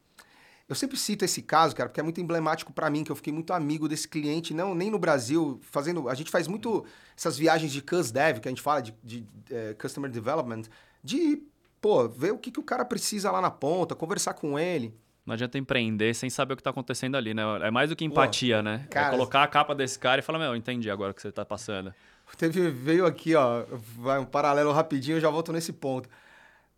Eu 0.67 0.75
sempre 0.75 0.97
cito 0.97 1.23
esse 1.23 1.43
caso, 1.43 1.75
cara, 1.75 1.89
porque 1.89 1.99
é 1.99 2.03
muito 2.03 2.19
emblemático 2.19 2.73
para 2.73 2.89
mim, 2.89 3.03
que 3.03 3.11
eu 3.11 3.15
fiquei 3.15 3.31
muito 3.31 3.53
amigo 3.53 3.87
desse 3.87 4.07
cliente, 4.07 4.53
não 4.53 4.73
nem 4.73 4.89
no 4.89 4.97
Brasil, 4.97 5.59
fazendo. 5.61 6.09
A 6.09 6.15
gente 6.15 6.31
faz 6.31 6.47
muito 6.47 6.83
essas 7.15 7.37
viagens 7.37 7.71
de 7.71 7.81
CusDev, 7.81 8.39
que 8.39 8.47
a 8.47 8.51
gente 8.51 8.61
fala 8.61 8.81
de, 8.81 8.93
de 9.03 9.27
eh, 9.51 9.75
Customer 9.79 10.09
Development, 10.09 10.63
de, 11.03 11.43
pô, 11.79 12.09
ver 12.09 12.31
o 12.31 12.37
que, 12.37 12.51
que 12.51 12.59
o 12.59 12.63
cara 12.63 12.83
precisa 12.83 13.29
lá 13.31 13.41
na 13.41 13.51
ponta, 13.51 13.95
conversar 13.95 14.33
com 14.33 14.57
ele. 14.57 14.93
Não 15.25 15.33
adianta 15.33 15.57
empreender 15.57 16.13
sem 16.13 16.29
saber 16.29 16.53
o 16.53 16.57
que 16.57 16.61
tá 16.63 16.69
acontecendo 16.69 17.15
ali, 17.17 17.33
né? 17.33 17.41
É 17.63 17.71
mais 17.71 17.89
do 17.89 17.95
que 17.95 18.05
empatia, 18.05 18.61
né? 18.61 18.85
cara- 18.89 19.07
é 19.07 19.11
colocar 19.17 19.43
a 19.43 19.47
capa 19.47 19.73
desse 19.73 19.97
cara 19.97 20.19
e 20.19 20.21
falar, 20.21 20.37
meu, 20.39 20.49
eu 20.49 20.55
entendi 20.55 20.89
agora 20.91 21.11
o 21.11 21.13
que 21.15 21.21
você 21.21 21.31
tá 21.31 21.43
passando. 21.43 21.93
Teve, 22.37 22.69
veio 22.69 23.05
aqui, 23.05 23.33
ó, 23.35 23.63
vai 23.97 24.19
um 24.19 24.25
paralelo 24.25 24.71
rapidinho, 24.71 25.17
eu 25.17 25.21
já 25.21 25.29
volto 25.29 25.51
nesse 25.53 25.73
ponto. 25.73 26.07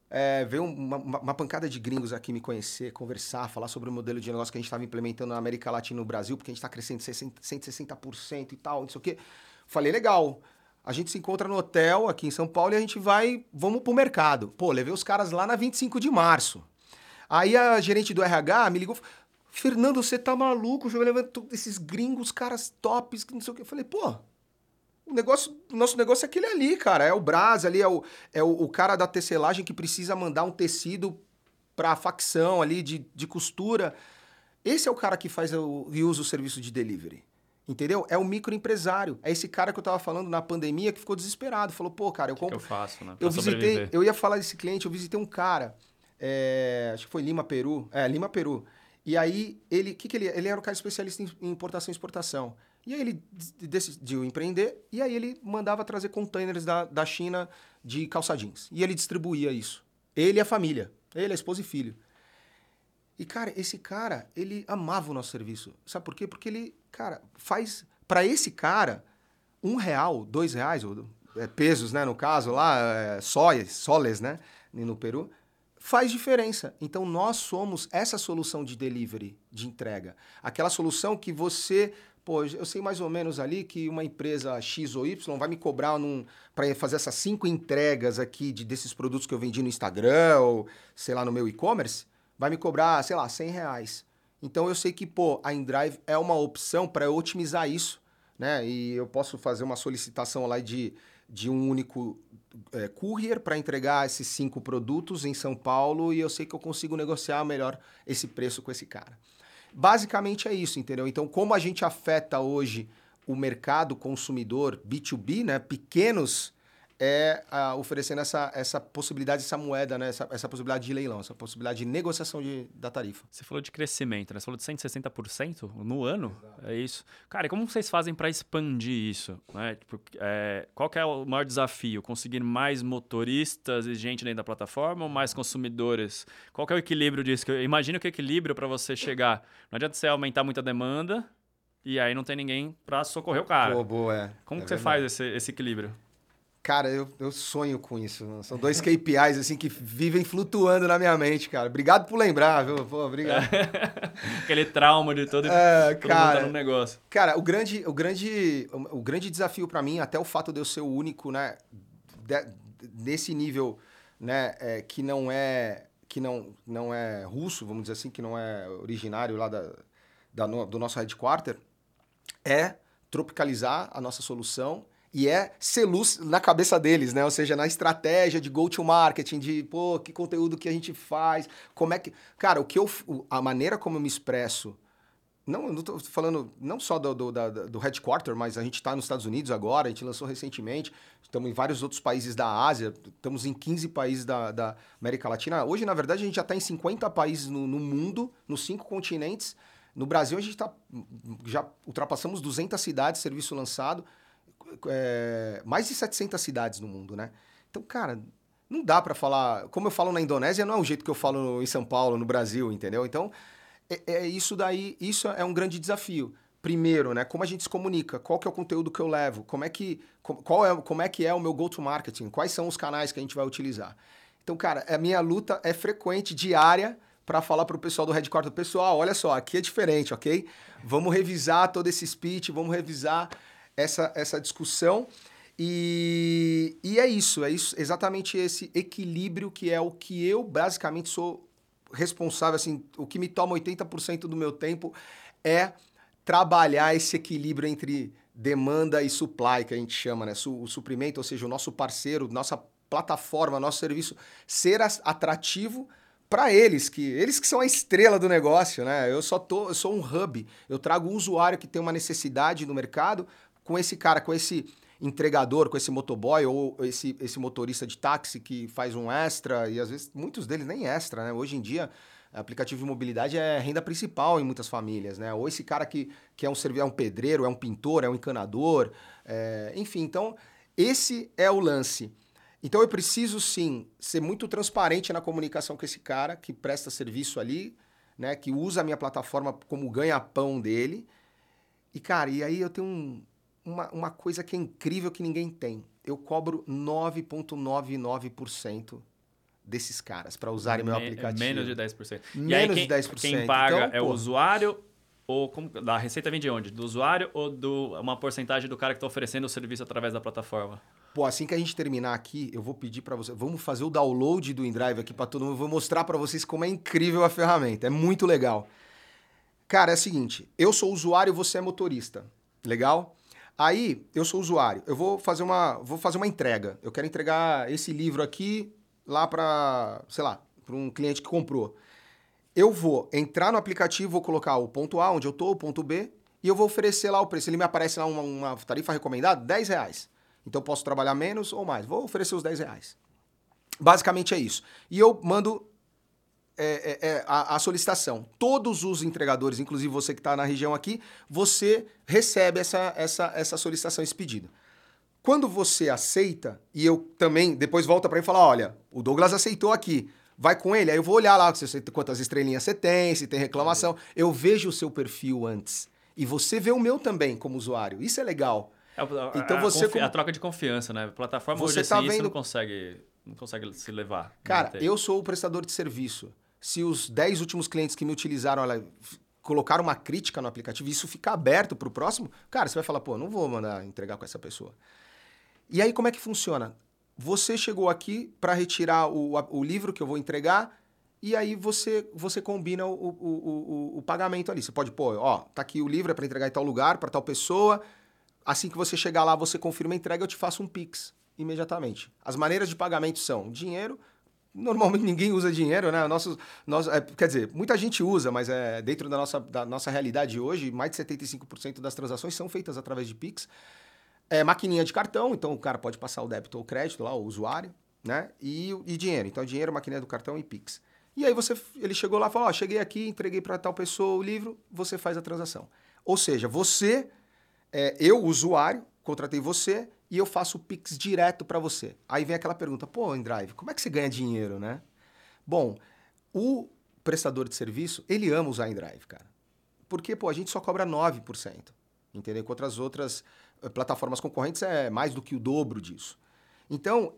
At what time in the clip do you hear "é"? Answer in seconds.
0.09-0.45, 26.25-26.27, 27.03-27.13, 27.81-27.88, 28.34-28.43, 34.88-34.91, 38.10-38.17, 39.22-39.31, 46.19-46.91, 47.91-48.07, 71.36-71.47, 72.77-73.21, 96.05-96.17, 102.72-102.88, 110.48-110.53, 116.99-117.43, 126.67-126.75, 130.15-130.67, 130.95-131.05, 136.71-136.73, 144.15-144.31, 144.61-144.63, 155.49-155.95, 164.60-164.82, 165.32-165.86, 166.93-167.23, 168.38-168.67, 172.43-172.75, 175.28-175.54, 181.93-182.00, 204.88-205.62, 210.75-210.77, 213.89-214.01, 214.06-214.27, 215.27-215.43, 218.47-218.49, 219.63-219.69, 220.65-220.75, 221.01-221.08, 221.25-221.34, 225.63-225.73, 229.58-229.62, 236.99-237.07, 237.43-237.49, 239.71-239.81, 245.43-245.71, 273.38-273.60, 276.45-276.49, 276.77-276.84, 277.43-277.49, 278.06-278.10, 279.25-279.73, 281.36-281.51, 294.56-294.60, 303.91-304.01, 316.63-316.69, 317.88-317.89, 319.91-319.95, 321.58-321.62, 344.36-344.38, 346.58-346.98, 347.02-347.08, 347.08-347.26, 368.20-368.24, 368.96-369.02, 386.10-386.12, 396.12-396.13, 406.89-407.00, 408.50-408.82, 414.30-414.43, 427.72-427.96, 433.72-433.74, 444.62-444.89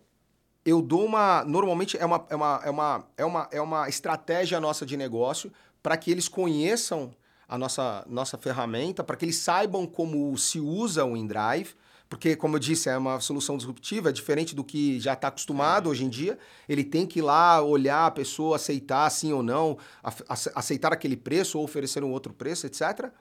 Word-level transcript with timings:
eu 0.64 0.82
dou 0.82 1.06
uma... 1.06 1.44
Normalmente 1.44 1.98
é 1.98 2.06
uma, 2.06 2.26
é 2.30 2.36
uma, 2.36 2.62
é 2.64 2.70
uma, 2.70 3.08
é 3.18 3.26
uma, 3.26 3.50
é 3.54 3.62
uma 3.62 3.90
estratégia 3.90 4.60
nossa 4.60 4.86
de 4.86 4.96
negócio 4.96 5.52
para 5.82 5.98
que 5.98 6.12
eles 6.12 6.28
conheçam 6.28 7.12
a 7.48 7.58
nossa, 7.58 8.06
nossa 8.08 8.38
ferramenta, 8.38 9.04
para 9.04 9.16
que 9.16 9.26
eles 9.26 9.38
saibam 9.38 9.88
como 9.88 10.38
se 10.38 10.60
usa 10.60 11.04
o 11.04 11.18
InDrive, 11.18 11.74
porque, 12.10 12.36
como 12.36 12.56
eu 12.56 12.60
disse, 12.60 12.90
é 12.90 12.98
uma 12.98 13.20
solução 13.20 13.56
disruptiva, 13.56 14.10
é 14.10 14.12
diferente 14.12 14.56
do 14.56 14.64
que 14.64 15.00
já 15.00 15.14
está 15.14 15.28
acostumado 15.28 15.90
hoje 15.90 16.04
em 16.04 16.10
dia. 16.10 16.40
Ele 16.68 16.84
tem 16.84 17.06
que 17.06 17.20
ir 17.20 17.22
lá 17.22 17.62
olhar 17.62 18.08
a 18.08 18.12
pessoa, 18.12 18.56
aceitar 18.56 19.08
sim 19.12 19.32
ou 19.32 19.44
não, 19.44 19.78
aceitar 20.56 20.92
aquele 20.92 21.16
preço 21.16 21.60
ou 21.60 21.64
oferecer 21.64 22.04
um 22.04 22.12
outro 22.12 22.34
preço, 22.34 22.66
etc. 22.66 23.12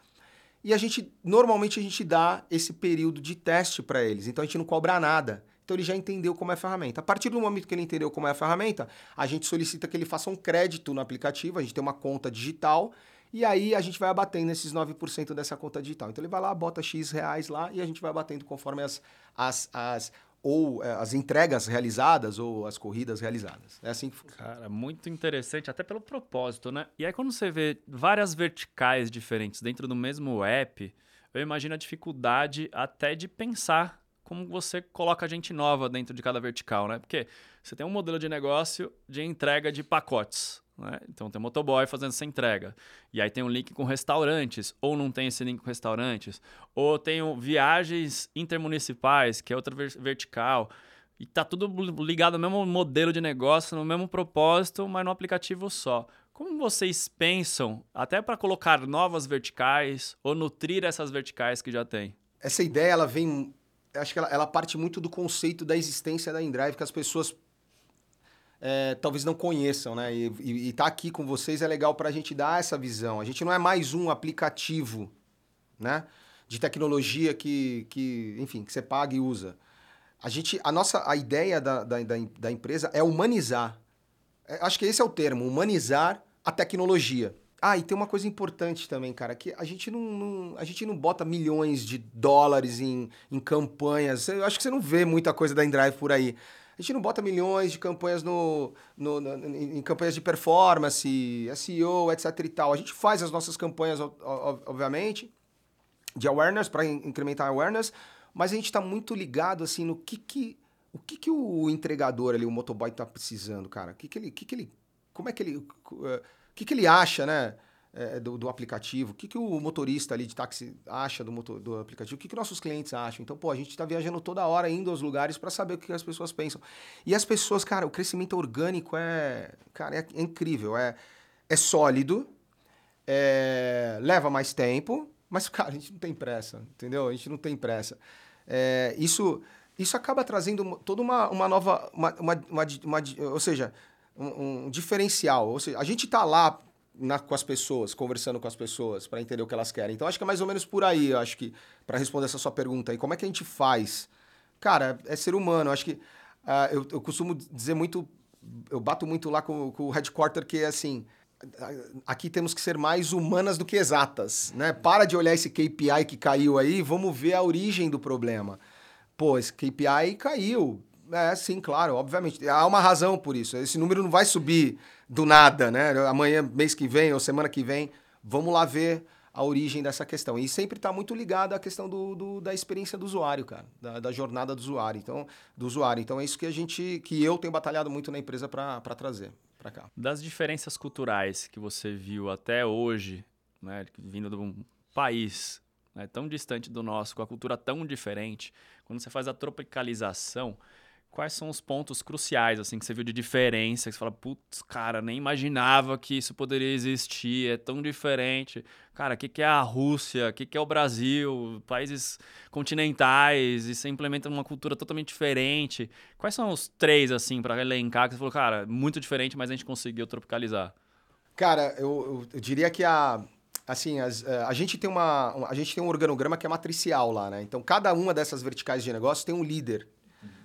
E 0.64 0.72
a 0.72 0.78
gente, 0.78 1.12
normalmente, 1.22 1.78
a 1.78 1.82
gente 1.82 2.02
dá 2.02 2.42
esse 2.50 2.72
período 2.72 3.20
de 3.20 3.34
teste 3.34 3.82
para 3.82 4.02
eles. 4.02 4.26
Então, 4.26 4.42
a 4.42 4.46
gente 4.46 4.56
não 4.56 4.64
cobra 4.64 4.98
nada. 4.98 5.44
Então, 5.62 5.76
ele 5.76 5.84
já 5.84 5.94
entendeu 5.94 6.34
como 6.34 6.50
é 6.50 6.54
a 6.54 6.56
ferramenta. 6.56 7.02
A 7.02 7.04
partir 7.04 7.28
do 7.28 7.38
momento 7.38 7.68
que 7.68 7.74
ele 7.74 7.82
entendeu 7.82 8.10
como 8.10 8.26
é 8.26 8.30
a 8.30 8.34
ferramenta, 8.34 8.88
a 9.14 9.26
gente 9.26 9.44
solicita 9.44 9.86
que 9.86 9.98
ele 9.98 10.06
faça 10.06 10.30
um 10.30 10.34
crédito 10.34 10.94
no 10.94 11.00
aplicativo. 11.02 11.58
A 11.58 11.62
gente 11.62 11.74
tem 11.74 11.82
uma 11.82 11.92
conta 11.92 12.30
digital 12.30 12.90
e 13.32 13.44
aí 13.44 13.74
a 13.74 13.80
gente 13.80 13.98
vai 13.98 14.08
abatendo 14.08 14.50
esses 14.50 14.72
9% 14.72 15.34
dessa 15.34 15.56
conta 15.56 15.82
digital. 15.82 16.10
Então 16.10 16.22
ele 16.22 16.30
vai 16.30 16.40
lá, 16.40 16.54
bota 16.54 16.82
X 16.82 17.10
reais 17.10 17.48
lá 17.48 17.70
e 17.72 17.80
a 17.80 17.86
gente 17.86 18.00
vai 18.00 18.10
abatendo 18.10 18.44
conforme 18.44 18.82
as, 18.82 19.02
as, 19.36 19.68
as 19.72 20.12
ou 20.42 20.82
é, 20.82 20.92
as 20.92 21.14
entregas 21.14 21.66
realizadas 21.66 22.38
ou 22.38 22.66
as 22.66 22.78
corridas 22.78 23.20
realizadas. 23.20 23.80
É 23.82 23.90
assim 23.90 24.08
que 24.10 24.16
funciona. 24.16 24.54
Cara, 24.54 24.68
muito 24.68 25.08
interessante, 25.08 25.70
até 25.70 25.82
pelo 25.82 26.00
propósito, 26.00 26.70
né? 26.72 26.86
E 26.98 27.04
aí 27.04 27.12
quando 27.12 27.32
você 27.32 27.50
vê 27.50 27.78
várias 27.86 28.34
verticais 28.34 29.10
diferentes 29.10 29.60
dentro 29.60 29.86
do 29.86 29.94
mesmo 29.94 30.44
app, 30.44 30.94
eu 31.34 31.40
imagino 31.40 31.74
a 31.74 31.78
dificuldade 31.78 32.68
até 32.72 33.14
de 33.14 33.28
pensar 33.28 34.02
como 34.22 34.46
você 34.46 34.82
coloca 34.82 35.26
gente 35.26 35.52
nova 35.52 35.88
dentro 35.88 36.14
de 36.14 36.22
cada 36.22 36.38
vertical, 36.38 36.86
né? 36.86 36.98
Porque 36.98 37.26
você 37.62 37.74
tem 37.74 37.86
um 37.86 37.90
modelo 37.90 38.18
de 38.18 38.28
negócio 38.28 38.92
de 39.08 39.22
entrega 39.22 39.72
de 39.72 39.82
pacotes. 39.82 40.62
Né? 40.78 41.00
Então 41.08 41.28
tem 41.30 41.40
motoboy 41.42 41.86
fazendo 41.86 42.10
essa 42.10 42.24
entrega. 42.24 42.74
E 43.12 43.20
aí 43.20 43.30
tem 43.30 43.42
um 43.42 43.48
link 43.48 43.74
com 43.74 43.84
restaurantes, 43.84 44.74
ou 44.80 44.96
não 44.96 45.10
tem 45.10 45.26
esse 45.26 45.42
link 45.42 45.58
com 45.58 45.66
restaurantes, 45.66 46.40
ou 46.74 46.98
tem 46.98 47.20
viagens 47.38 48.30
intermunicipais, 48.34 49.40
que 49.40 49.52
é 49.52 49.56
outra 49.56 49.74
vertical. 49.74 50.70
E 51.18 51.26
tá 51.26 51.44
tudo 51.44 51.66
ligado 52.02 52.34
ao 52.34 52.40
mesmo 52.40 52.64
modelo 52.64 53.12
de 53.12 53.20
negócio, 53.20 53.76
no 53.76 53.84
mesmo 53.84 54.06
propósito, 54.06 54.86
mas 54.86 55.04
no 55.04 55.10
aplicativo 55.10 55.68
só. 55.68 56.06
Como 56.32 56.56
vocês 56.56 57.08
pensam, 57.08 57.82
até 57.92 58.22
para 58.22 58.36
colocar 58.36 58.86
novas 58.86 59.26
verticais 59.26 60.16
ou 60.22 60.36
nutrir 60.36 60.84
essas 60.84 61.10
verticais 61.10 61.60
que 61.60 61.72
já 61.72 61.84
tem? 61.84 62.14
Essa 62.40 62.62
ideia, 62.62 62.92
ela 62.92 63.06
vem. 63.08 63.52
Acho 63.92 64.12
que 64.12 64.18
ela, 64.20 64.28
ela 64.28 64.46
parte 64.46 64.78
muito 64.78 65.00
do 65.00 65.10
conceito 65.10 65.64
da 65.64 65.76
existência 65.76 66.32
da 66.32 66.40
InDrive, 66.40 66.76
que 66.76 66.82
as 66.84 66.92
pessoas 66.92 67.34
é, 68.60 68.94
talvez 68.96 69.24
não 69.24 69.34
conheçam, 69.34 69.94
né? 69.94 70.12
E 70.12 70.68
estar 70.68 70.84
tá 70.84 70.88
aqui 70.88 71.10
com 71.10 71.24
vocês 71.24 71.62
é 71.62 71.66
legal 71.66 71.94
para 71.94 72.08
a 72.08 72.12
gente 72.12 72.34
dar 72.34 72.58
essa 72.58 72.76
visão. 72.76 73.20
A 73.20 73.24
gente 73.24 73.44
não 73.44 73.52
é 73.52 73.58
mais 73.58 73.94
um 73.94 74.10
aplicativo, 74.10 75.10
né? 75.78 76.04
De 76.46 76.58
tecnologia 76.58 77.34
que, 77.34 77.86
que 77.90 78.36
enfim, 78.38 78.64
que 78.64 78.72
você 78.72 78.82
paga 78.82 79.14
e 79.14 79.20
usa. 79.20 79.56
A 80.20 80.28
gente, 80.28 80.58
a 80.64 80.72
nossa, 80.72 81.08
a 81.08 81.14
ideia 81.14 81.60
da, 81.60 81.84
da, 81.84 82.02
da, 82.02 82.14
da 82.38 82.50
empresa 82.50 82.90
é 82.92 83.02
humanizar. 83.02 83.78
É, 84.46 84.58
acho 84.62 84.78
que 84.78 84.84
esse 84.84 85.00
é 85.00 85.04
o 85.04 85.08
termo, 85.08 85.46
humanizar 85.46 86.22
a 86.44 86.50
tecnologia. 86.50 87.36
Ah, 87.60 87.76
e 87.76 87.82
tem 87.82 87.96
uma 87.96 88.06
coisa 88.06 88.26
importante 88.26 88.88
também, 88.88 89.12
cara, 89.12 89.34
que 89.34 89.52
a 89.58 89.64
gente 89.64 89.90
não, 89.90 90.00
não, 90.00 90.54
a 90.56 90.64
gente 90.64 90.86
não 90.86 90.96
bota 90.96 91.24
milhões 91.24 91.84
de 91.84 91.98
dólares 91.98 92.80
em, 92.80 93.10
em 93.30 93.40
campanhas. 93.40 94.28
Eu 94.28 94.44
acho 94.44 94.56
que 94.56 94.62
você 94.62 94.70
não 94.70 94.80
vê 94.80 95.04
muita 95.04 95.34
coisa 95.34 95.54
da 95.54 95.64
InDrive 95.64 95.96
por 95.96 96.12
aí. 96.12 96.36
A 96.78 96.82
gente 96.82 96.92
não 96.92 97.00
bota 97.00 97.20
milhões 97.20 97.72
de 97.72 97.78
campanhas 97.78 98.22
no, 98.22 98.72
no, 98.96 99.20
no, 99.20 99.56
em 99.56 99.82
campanhas 99.82 100.14
de 100.14 100.20
performance, 100.20 101.50
SEO, 101.56 102.12
etc 102.12 102.38
e 102.44 102.48
tal. 102.48 102.72
A 102.72 102.76
gente 102.76 102.92
faz 102.92 103.20
as 103.22 103.32
nossas 103.32 103.56
campanhas, 103.56 103.98
obviamente, 104.00 105.34
de 106.14 106.28
awareness, 106.28 106.68
para 106.68 106.84
incrementar 106.84 107.48
awareness, 107.48 107.92
mas 108.32 108.52
a 108.52 108.54
gente 108.54 108.66
está 108.66 108.80
muito 108.80 109.14
ligado 109.14 109.64
assim 109.64 109.84
no 109.84 109.96
que 109.96 110.16
que 110.16 110.56
o 110.92 110.98
que, 110.98 111.16
que 111.16 111.30
o 111.30 111.68
entregador 111.68 112.34
ali, 112.34 112.46
o 112.46 112.50
motoboy 112.50 112.88
está 112.90 113.04
precisando, 113.04 113.68
cara? 113.68 113.92
O 113.92 113.94
que, 113.94 114.08
que 114.08 114.18
ele, 114.18 114.30
que, 114.30 114.44
que 114.44 114.54
ele, 114.54 114.72
como 115.12 115.28
é 115.28 115.32
que 115.32 115.42
ele, 115.42 115.56
o 115.56 115.66
que, 116.54 116.64
que 116.64 116.74
ele 116.74 116.86
acha, 116.86 117.26
né? 117.26 117.54
É, 117.98 118.20
do, 118.20 118.38
do, 118.38 118.48
aplicativo, 118.48 119.10
o 119.10 119.14
que, 119.14 119.26
que 119.26 119.36
o 119.36 119.58
motorista 119.58 120.14
ali 120.14 120.24
de 120.24 120.32
táxi 120.32 120.72
acha 120.86 121.24
do, 121.24 121.32
motor, 121.32 121.58
do 121.58 121.80
aplicativo, 121.80 122.14
o 122.14 122.18
que, 122.18 122.28
que 122.28 122.36
nossos 122.36 122.60
clientes 122.60 122.94
acham. 122.94 123.24
Então, 123.24 123.36
pô, 123.36 123.50
a 123.50 123.56
gente 123.56 123.70
está 123.70 123.84
viajando 123.84 124.20
toda 124.20 124.46
hora, 124.46 124.70
indo 124.70 124.88
aos 124.88 125.02
lugares 125.02 125.36
para 125.36 125.50
saber 125.50 125.74
o 125.74 125.78
que 125.78 125.92
as 125.92 126.04
pessoas 126.04 126.30
pensam. 126.30 126.60
E 127.04 127.12
as 127.12 127.24
pessoas, 127.24 127.64
cara, 127.64 127.84
o 127.84 127.90
crescimento 127.90 128.36
orgânico 128.36 128.96
é, 128.96 129.52
cara, 129.74 129.96
é, 129.96 130.06
é 130.14 130.22
incrível, 130.22 130.76
é, 130.76 130.94
é 131.48 131.56
sólido, 131.56 132.28
é, 133.04 133.98
leva 134.00 134.30
mais 134.30 134.52
tempo, 134.52 135.10
mas, 135.28 135.48
cara, 135.50 135.70
a 135.70 135.72
gente 135.72 135.92
não 135.92 135.98
tem 135.98 136.14
pressa, 136.14 136.64
entendeu? 136.76 137.08
A 137.08 137.12
gente 137.12 137.28
não 137.28 137.36
tem 137.36 137.56
pressa. 137.56 137.98
É, 138.46 138.94
isso, 138.96 139.42
isso 139.76 139.96
acaba 139.96 140.22
trazendo 140.22 140.80
toda 140.84 141.02
uma, 141.02 141.28
uma 141.30 141.48
nova, 141.48 141.90
uma, 141.92 142.14
uma, 142.14 142.40
uma, 142.48 142.66
uma 142.84 143.02
ou 143.32 143.40
seja, 143.40 143.72
um, 144.16 144.66
um 144.66 144.70
diferencial. 144.70 145.48
Ou 145.48 145.58
seja, 145.58 145.80
a 145.80 145.84
gente 145.84 146.04
está 146.04 146.22
lá 146.22 146.60
na, 146.98 147.18
com 147.18 147.34
as 147.34 147.42
pessoas, 147.42 147.94
conversando 147.94 148.40
com 148.40 148.48
as 148.48 148.56
pessoas, 148.56 149.06
para 149.06 149.20
entender 149.20 149.42
o 149.42 149.46
que 149.46 149.54
elas 149.54 149.72
querem. 149.72 149.94
Então, 149.94 150.06
acho 150.06 150.18
que 150.18 150.24
é 150.24 150.26
mais 150.26 150.40
ou 150.40 150.46
menos 150.46 150.64
por 150.64 150.84
aí, 150.84 151.14
acho 151.14 151.36
que, 151.36 151.52
para 151.86 151.98
responder 151.98 152.26
essa 152.26 152.38
sua 152.38 152.50
pergunta 152.50 152.92
aí, 152.92 152.98
como 152.98 153.14
é 153.14 153.16
que 153.16 153.24
a 153.24 153.28
gente 153.28 153.44
faz? 153.44 154.08
Cara, 154.60 154.98
é 155.06 155.16
ser 155.16 155.34
humano. 155.34 155.70
Acho 155.70 155.84
que 155.84 155.92
uh, 155.92 156.72
eu, 156.72 156.86
eu 156.92 157.00
costumo 157.00 157.34
dizer 157.34 157.74
muito, 157.74 158.08
eu 158.70 158.80
bato 158.80 159.06
muito 159.06 159.30
lá 159.30 159.40
com, 159.40 159.70
com 159.70 159.84
o 159.84 159.90
headquarter, 159.90 160.44
que 160.44 160.58
é 160.58 160.66
assim, 160.66 161.06
aqui 162.06 162.28
temos 162.28 162.52
que 162.52 162.60
ser 162.60 162.76
mais 162.76 163.12
humanas 163.12 163.56
do 163.56 163.64
que 163.64 163.76
exatas, 163.76 164.52
né? 164.54 164.72
Para 164.72 165.04
de 165.04 165.16
olhar 165.16 165.34
esse 165.34 165.48
KPI 165.50 166.04
que 166.06 166.16
caiu 166.16 166.58
aí, 166.58 166.82
vamos 166.82 167.16
ver 167.16 167.34
a 167.34 167.42
origem 167.42 167.88
do 167.88 167.98
problema. 167.98 168.58
Pô, 169.16 169.38
esse 169.38 169.52
KPI 169.52 170.16
caiu. 170.18 170.82
É, 171.12 171.34
sim, 171.34 171.60
claro, 171.60 171.94
obviamente. 171.94 172.46
Há 172.48 172.66
uma 172.66 172.80
razão 172.80 173.18
por 173.18 173.36
isso. 173.36 173.56
Esse 173.56 173.78
número 173.78 174.02
não 174.02 174.10
vai 174.10 174.24
subir 174.24 174.78
do 175.08 175.24
nada, 175.24 175.70
né? 175.70 175.90
Amanhã, 176.06 176.42
mês 176.42 176.74
que 176.74 176.86
vem 176.86 177.12
ou 177.12 177.20
semana 177.20 177.48
que 177.48 177.62
vem, 177.62 177.90
vamos 178.22 178.52
lá 178.52 178.64
ver 178.64 179.04
a 179.32 179.44
origem 179.44 179.82
dessa 179.82 180.04
questão. 180.04 180.38
E 180.38 180.48
sempre 180.48 180.78
está 180.78 180.92
muito 180.92 181.14
ligado 181.14 181.52
à 181.52 181.58
questão 181.58 181.88
do, 181.88 182.14
do, 182.14 182.40
da 182.40 182.52
experiência 182.52 182.98
do 182.98 183.06
usuário, 183.06 183.44
cara, 183.44 183.64
da, 183.80 184.00
da, 184.00 184.12
jornada 184.12 184.54
do 184.54 184.58
usuário. 184.58 184.98
Então, 184.98 185.26
do 185.56 185.66
usuário. 185.66 186.00
Então 186.00 186.20
é 186.20 186.24
isso 186.24 186.38
que 186.38 186.46
a 186.46 186.50
gente, 186.50 187.00
que 187.04 187.22
eu 187.22 187.38
tenho 187.38 187.52
batalhado 187.52 187.88
muito 187.88 188.10
na 188.10 188.18
empresa 188.18 188.48
para 188.48 188.80
trazer 188.80 189.30
para 189.56 189.70
cá. 189.70 189.90
Das 189.96 190.22
diferenças 190.22 190.76
culturais 190.76 191.46
que 191.46 191.58
você 191.58 191.92
viu 191.92 192.30
até 192.30 192.64
hoje, 192.64 193.24
né, 193.60 193.86
vindo 193.98 194.30
de 194.30 194.36
um 194.36 194.54
país 194.94 195.60
né, 195.94 196.06
tão 196.06 196.28
distante 196.28 196.70
do 196.70 196.82
nosso, 196.82 197.14
com 197.14 197.22
a 197.22 197.26
cultura 197.26 197.56
tão 197.56 197.84
diferente, 197.84 198.52
quando 198.84 199.00
você 199.00 199.10
faz 199.10 199.28
a 199.28 199.34
tropicalização, 199.34 200.56
quais 201.10 201.32
são 201.32 201.48
os 201.48 201.60
pontos 201.60 202.02
cruciais 202.02 202.60
assim 202.60 202.78
que 202.78 202.86
você 202.86 202.94
viu 202.94 203.04
de 203.04 203.12
diferença? 203.12 203.90
Que 203.90 203.94
você 203.94 203.98
fala, 203.98 204.12
putz, 204.12 204.62
cara, 204.62 205.02
nem 205.02 205.16
imaginava 205.16 205.98
que 205.98 206.16
isso 206.16 206.34
poderia 206.34 206.72
existir, 206.72 207.50
é 207.50 207.56
tão 207.56 207.82
diferente. 207.82 208.64
Cara, 208.94 209.14
o 209.14 209.16
que, 209.16 209.28
que 209.28 209.42
é 209.42 209.46
a 209.46 209.60
Rússia? 209.60 210.28
O 210.28 210.32
que, 210.32 210.46
que 210.46 210.56
é 210.56 210.60
o 210.60 210.66
Brasil? 210.66 211.62
Países 211.66 212.18
continentais, 212.50 213.66
e 213.66 213.74
você 213.74 213.88
implementa 213.88 214.28
uma 214.28 214.44
cultura 214.44 214.74
totalmente 214.76 215.08
diferente. 215.08 215.90
Quais 216.16 216.34
são 216.34 216.50
os 216.50 216.68
três, 216.68 217.10
assim, 217.10 217.40
para 217.42 217.60
elencar 217.60 218.08
que 218.08 218.14
você 218.14 218.18
falou, 218.18 218.32
cara, 218.32 218.66
muito 218.66 219.00
diferente, 219.00 219.36
mas 219.36 219.50
a 219.50 219.54
gente 219.54 219.64
conseguiu 219.64 220.06
tropicalizar? 220.06 220.74
Cara, 221.38 221.74
eu, 221.78 221.86
eu, 221.88 222.26
eu 222.34 222.40
diria 222.40 222.68
que 222.68 222.82
a. 222.82 223.24
Assim, 223.64 224.00
as, 224.00 224.24
eh, 224.24 224.44
a, 224.46 224.52
gente 224.54 224.78
tem 224.78 224.88
uma, 224.88 225.46
a 225.46 225.54
gente 225.54 225.74
tem 225.74 225.84
um 225.84 225.88
organograma 225.88 226.38
que 226.38 226.46
é 226.46 226.48
matricial 226.48 227.12
lá, 227.12 227.28
né? 227.28 227.42
Então, 227.42 227.62
cada 227.62 227.92
uma 227.92 228.14
dessas 228.14 228.42
verticais 228.42 228.82
de 228.82 228.90
negócio 228.90 229.26
tem 229.26 229.34
um 229.34 229.44
líder, 229.44 229.86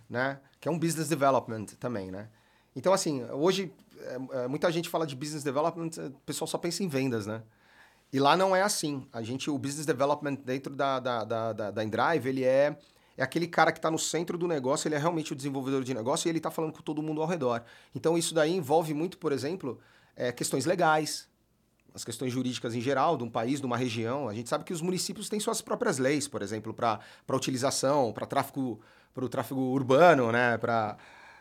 né? 0.09 0.39
Que 0.63 0.69
é 0.69 0.71
um 0.71 0.79
business 0.79 1.09
development 1.09 1.65
também, 1.77 2.09
né? 2.09 2.29
Então, 2.73 2.93
assim, 2.93 3.21
hoje 3.31 3.69
é, 3.99 4.43
é, 4.43 4.47
muita 4.47 4.71
gente 4.71 4.87
fala 4.87 5.05
de 5.05 5.13
business 5.13 5.43
development, 5.43 5.89
o 6.07 6.19
pessoal 6.25 6.47
só 6.47 6.57
pensa 6.57 6.81
em 6.81 6.87
vendas, 6.87 7.27
né? 7.27 7.43
E 8.13 8.17
lá 8.17 8.37
não 8.37 8.55
é 8.55 8.61
assim. 8.61 9.05
A 9.11 9.21
gente, 9.21 9.49
o 9.49 9.57
business 9.57 9.85
development 9.85 10.35
dentro 10.35 10.73
da, 10.73 11.01
da, 11.01 11.25
da, 11.25 11.51
da, 11.51 11.71
da 11.71 11.83
Endrive, 11.83 12.29
ele 12.29 12.45
é, 12.45 12.77
é 13.17 13.23
aquele 13.23 13.45
cara 13.45 13.73
que 13.73 13.77
está 13.77 13.91
no 13.91 13.99
centro 13.99 14.37
do 14.37 14.47
negócio, 14.47 14.87
ele 14.87 14.95
é 14.95 14.97
realmente 14.97 15.33
o 15.33 15.35
desenvolvedor 15.35 15.83
de 15.83 15.93
negócio 15.93 16.29
e 16.29 16.31
ele 16.31 16.37
está 16.37 16.49
falando 16.49 16.71
com 16.71 16.81
todo 16.81 17.03
mundo 17.03 17.21
ao 17.21 17.27
redor. 17.27 17.61
Então, 17.93 18.17
isso 18.17 18.33
daí 18.33 18.55
envolve 18.55 18.93
muito, 18.93 19.17
por 19.17 19.33
exemplo, 19.33 19.81
é, 20.15 20.31
questões 20.31 20.65
legais, 20.65 21.27
as 21.93 22.05
questões 22.05 22.31
jurídicas 22.31 22.73
em 22.73 22.79
geral, 22.79 23.17
de 23.17 23.25
um 23.25 23.29
país, 23.29 23.59
de 23.59 23.65
uma 23.65 23.75
região. 23.75 24.29
A 24.29 24.33
gente 24.33 24.47
sabe 24.47 24.63
que 24.63 24.71
os 24.71 24.81
municípios 24.81 25.27
têm 25.27 25.41
suas 25.41 25.59
próprias 25.59 25.97
leis, 25.97 26.25
por 26.25 26.41
exemplo, 26.41 26.73
para 26.73 27.01
utilização, 27.31 28.13
para 28.13 28.25
tráfego 28.25 28.79
para 29.13 29.25
o 29.25 29.29
tráfego 29.29 29.61
urbano, 29.61 30.31
né? 30.31 30.57
Para 30.57 30.97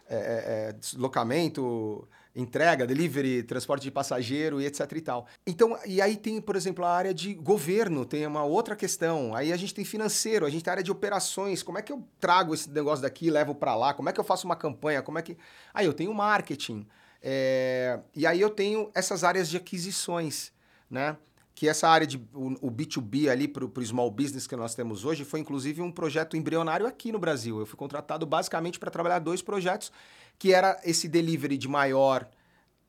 é, 0.09 0.17
é, 0.17 0.69
é, 0.69 0.73
deslocamento, 0.73 2.07
entrega, 2.35 2.87
delivery, 2.87 3.43
transporte 3.43 3.83
de 3.83 3.91
passageiro 3.91 4.61
e 4.61 4.67
etc 4.67 4.93
e 4.93 5.01
tal. 5.01 5.27
Então, 5.47 5.79
e 5.87 6.03
aí 6.03 6.17
tem, 6.17 6.41
por 6.41 6.57
exemplo, 6.57 6.85
a 6.85 6.91
área 6.91 7.15
de 7.15 7.33
governo, 7.35 8.05
tem 8.05 8.27
uma 8.27 8.45
outra 8.45 8.77
questão. 8.77 9.35
Aí 9.35 9.53
a 9.53 9.57
gente 9.57 9.73
tem 9.73 9.85
financeiro, 9.85 10.45
a 10.45 10.51
gente 10.51 10.63
tem 10.63 10.71
área 10.71 10.83
de 10.83 10.91
operações. 10.91 11.63
Como 11.63 11.79
é 11.79 11.83
que 11.83 11.93
eu 11.93 12.07
trago 12.21 12.53
esse 12.53 12.69
negócio 12.71 13.03
daqui, 13.03 13.31
levo 13.31 13.55
para 13.55 13.75
lá? 13.75 13.95
Como 13.95 14.09
é 14.09 14.13
que 14.13 14.21
eu 14.21 14.25
faço 14.25 14.45
uma 14.45 14.57
campanha? 14.57 15.03
Como 15.03 15.19
é 15.19 15.23
que 15.23 15.37
Aí 15.73 15.87
eu 15.87 15.95
tenho 15.95 16.13
marketing. 16.13 16.87
É... 17.23 18.01
E 18.15 18.27
aí 18.27 18.41
eu 18.41 18.51
tenho 18.51 18.91
essas 18.95 19.25
áreas 19.25 19.49
de 19.49 19.57
aquisições, 19.57 20.53
né? 20.91 21.17
Que 21.63 21.69
essa 21.69 21.89
área 21.89 22.05
de 22.05 22.17
o, 22.35 22.67
o 22.67 22.71
B2B 22.73 23.31
ali 23.31 23.47
para 23.47 23.65
o 23.65 23.87
small 23.87 24.11
business 24.11 24.49
que 24.49 24.57
nós 24.57 24.75
temos 24.75 25.05
hoje 25.05 25.25
foi 25.25 25.39
inclusive 25.39 25.81
um 25.81 25.93
projeto 25.93 26.37
embrionário 26.37 26.89
aqui 26.89 27.13
no 27.13 27.21
Brasil. 27.21 27.61
Eu 27.61 27.67
fui 27.67 27.77
contratado 27.77 28.27
basicamente 28.27 28.81
para 28.81 28.91
trabalhar 28.91 29.21
dois 29.21 29.43
projetos, 29.43 29.93
que 30.41 30.53
era 30.53 30.81
esse 30.83 31.07
delivery 31.07 31.57
de 31.57 31.69
maior, 31.69 32.29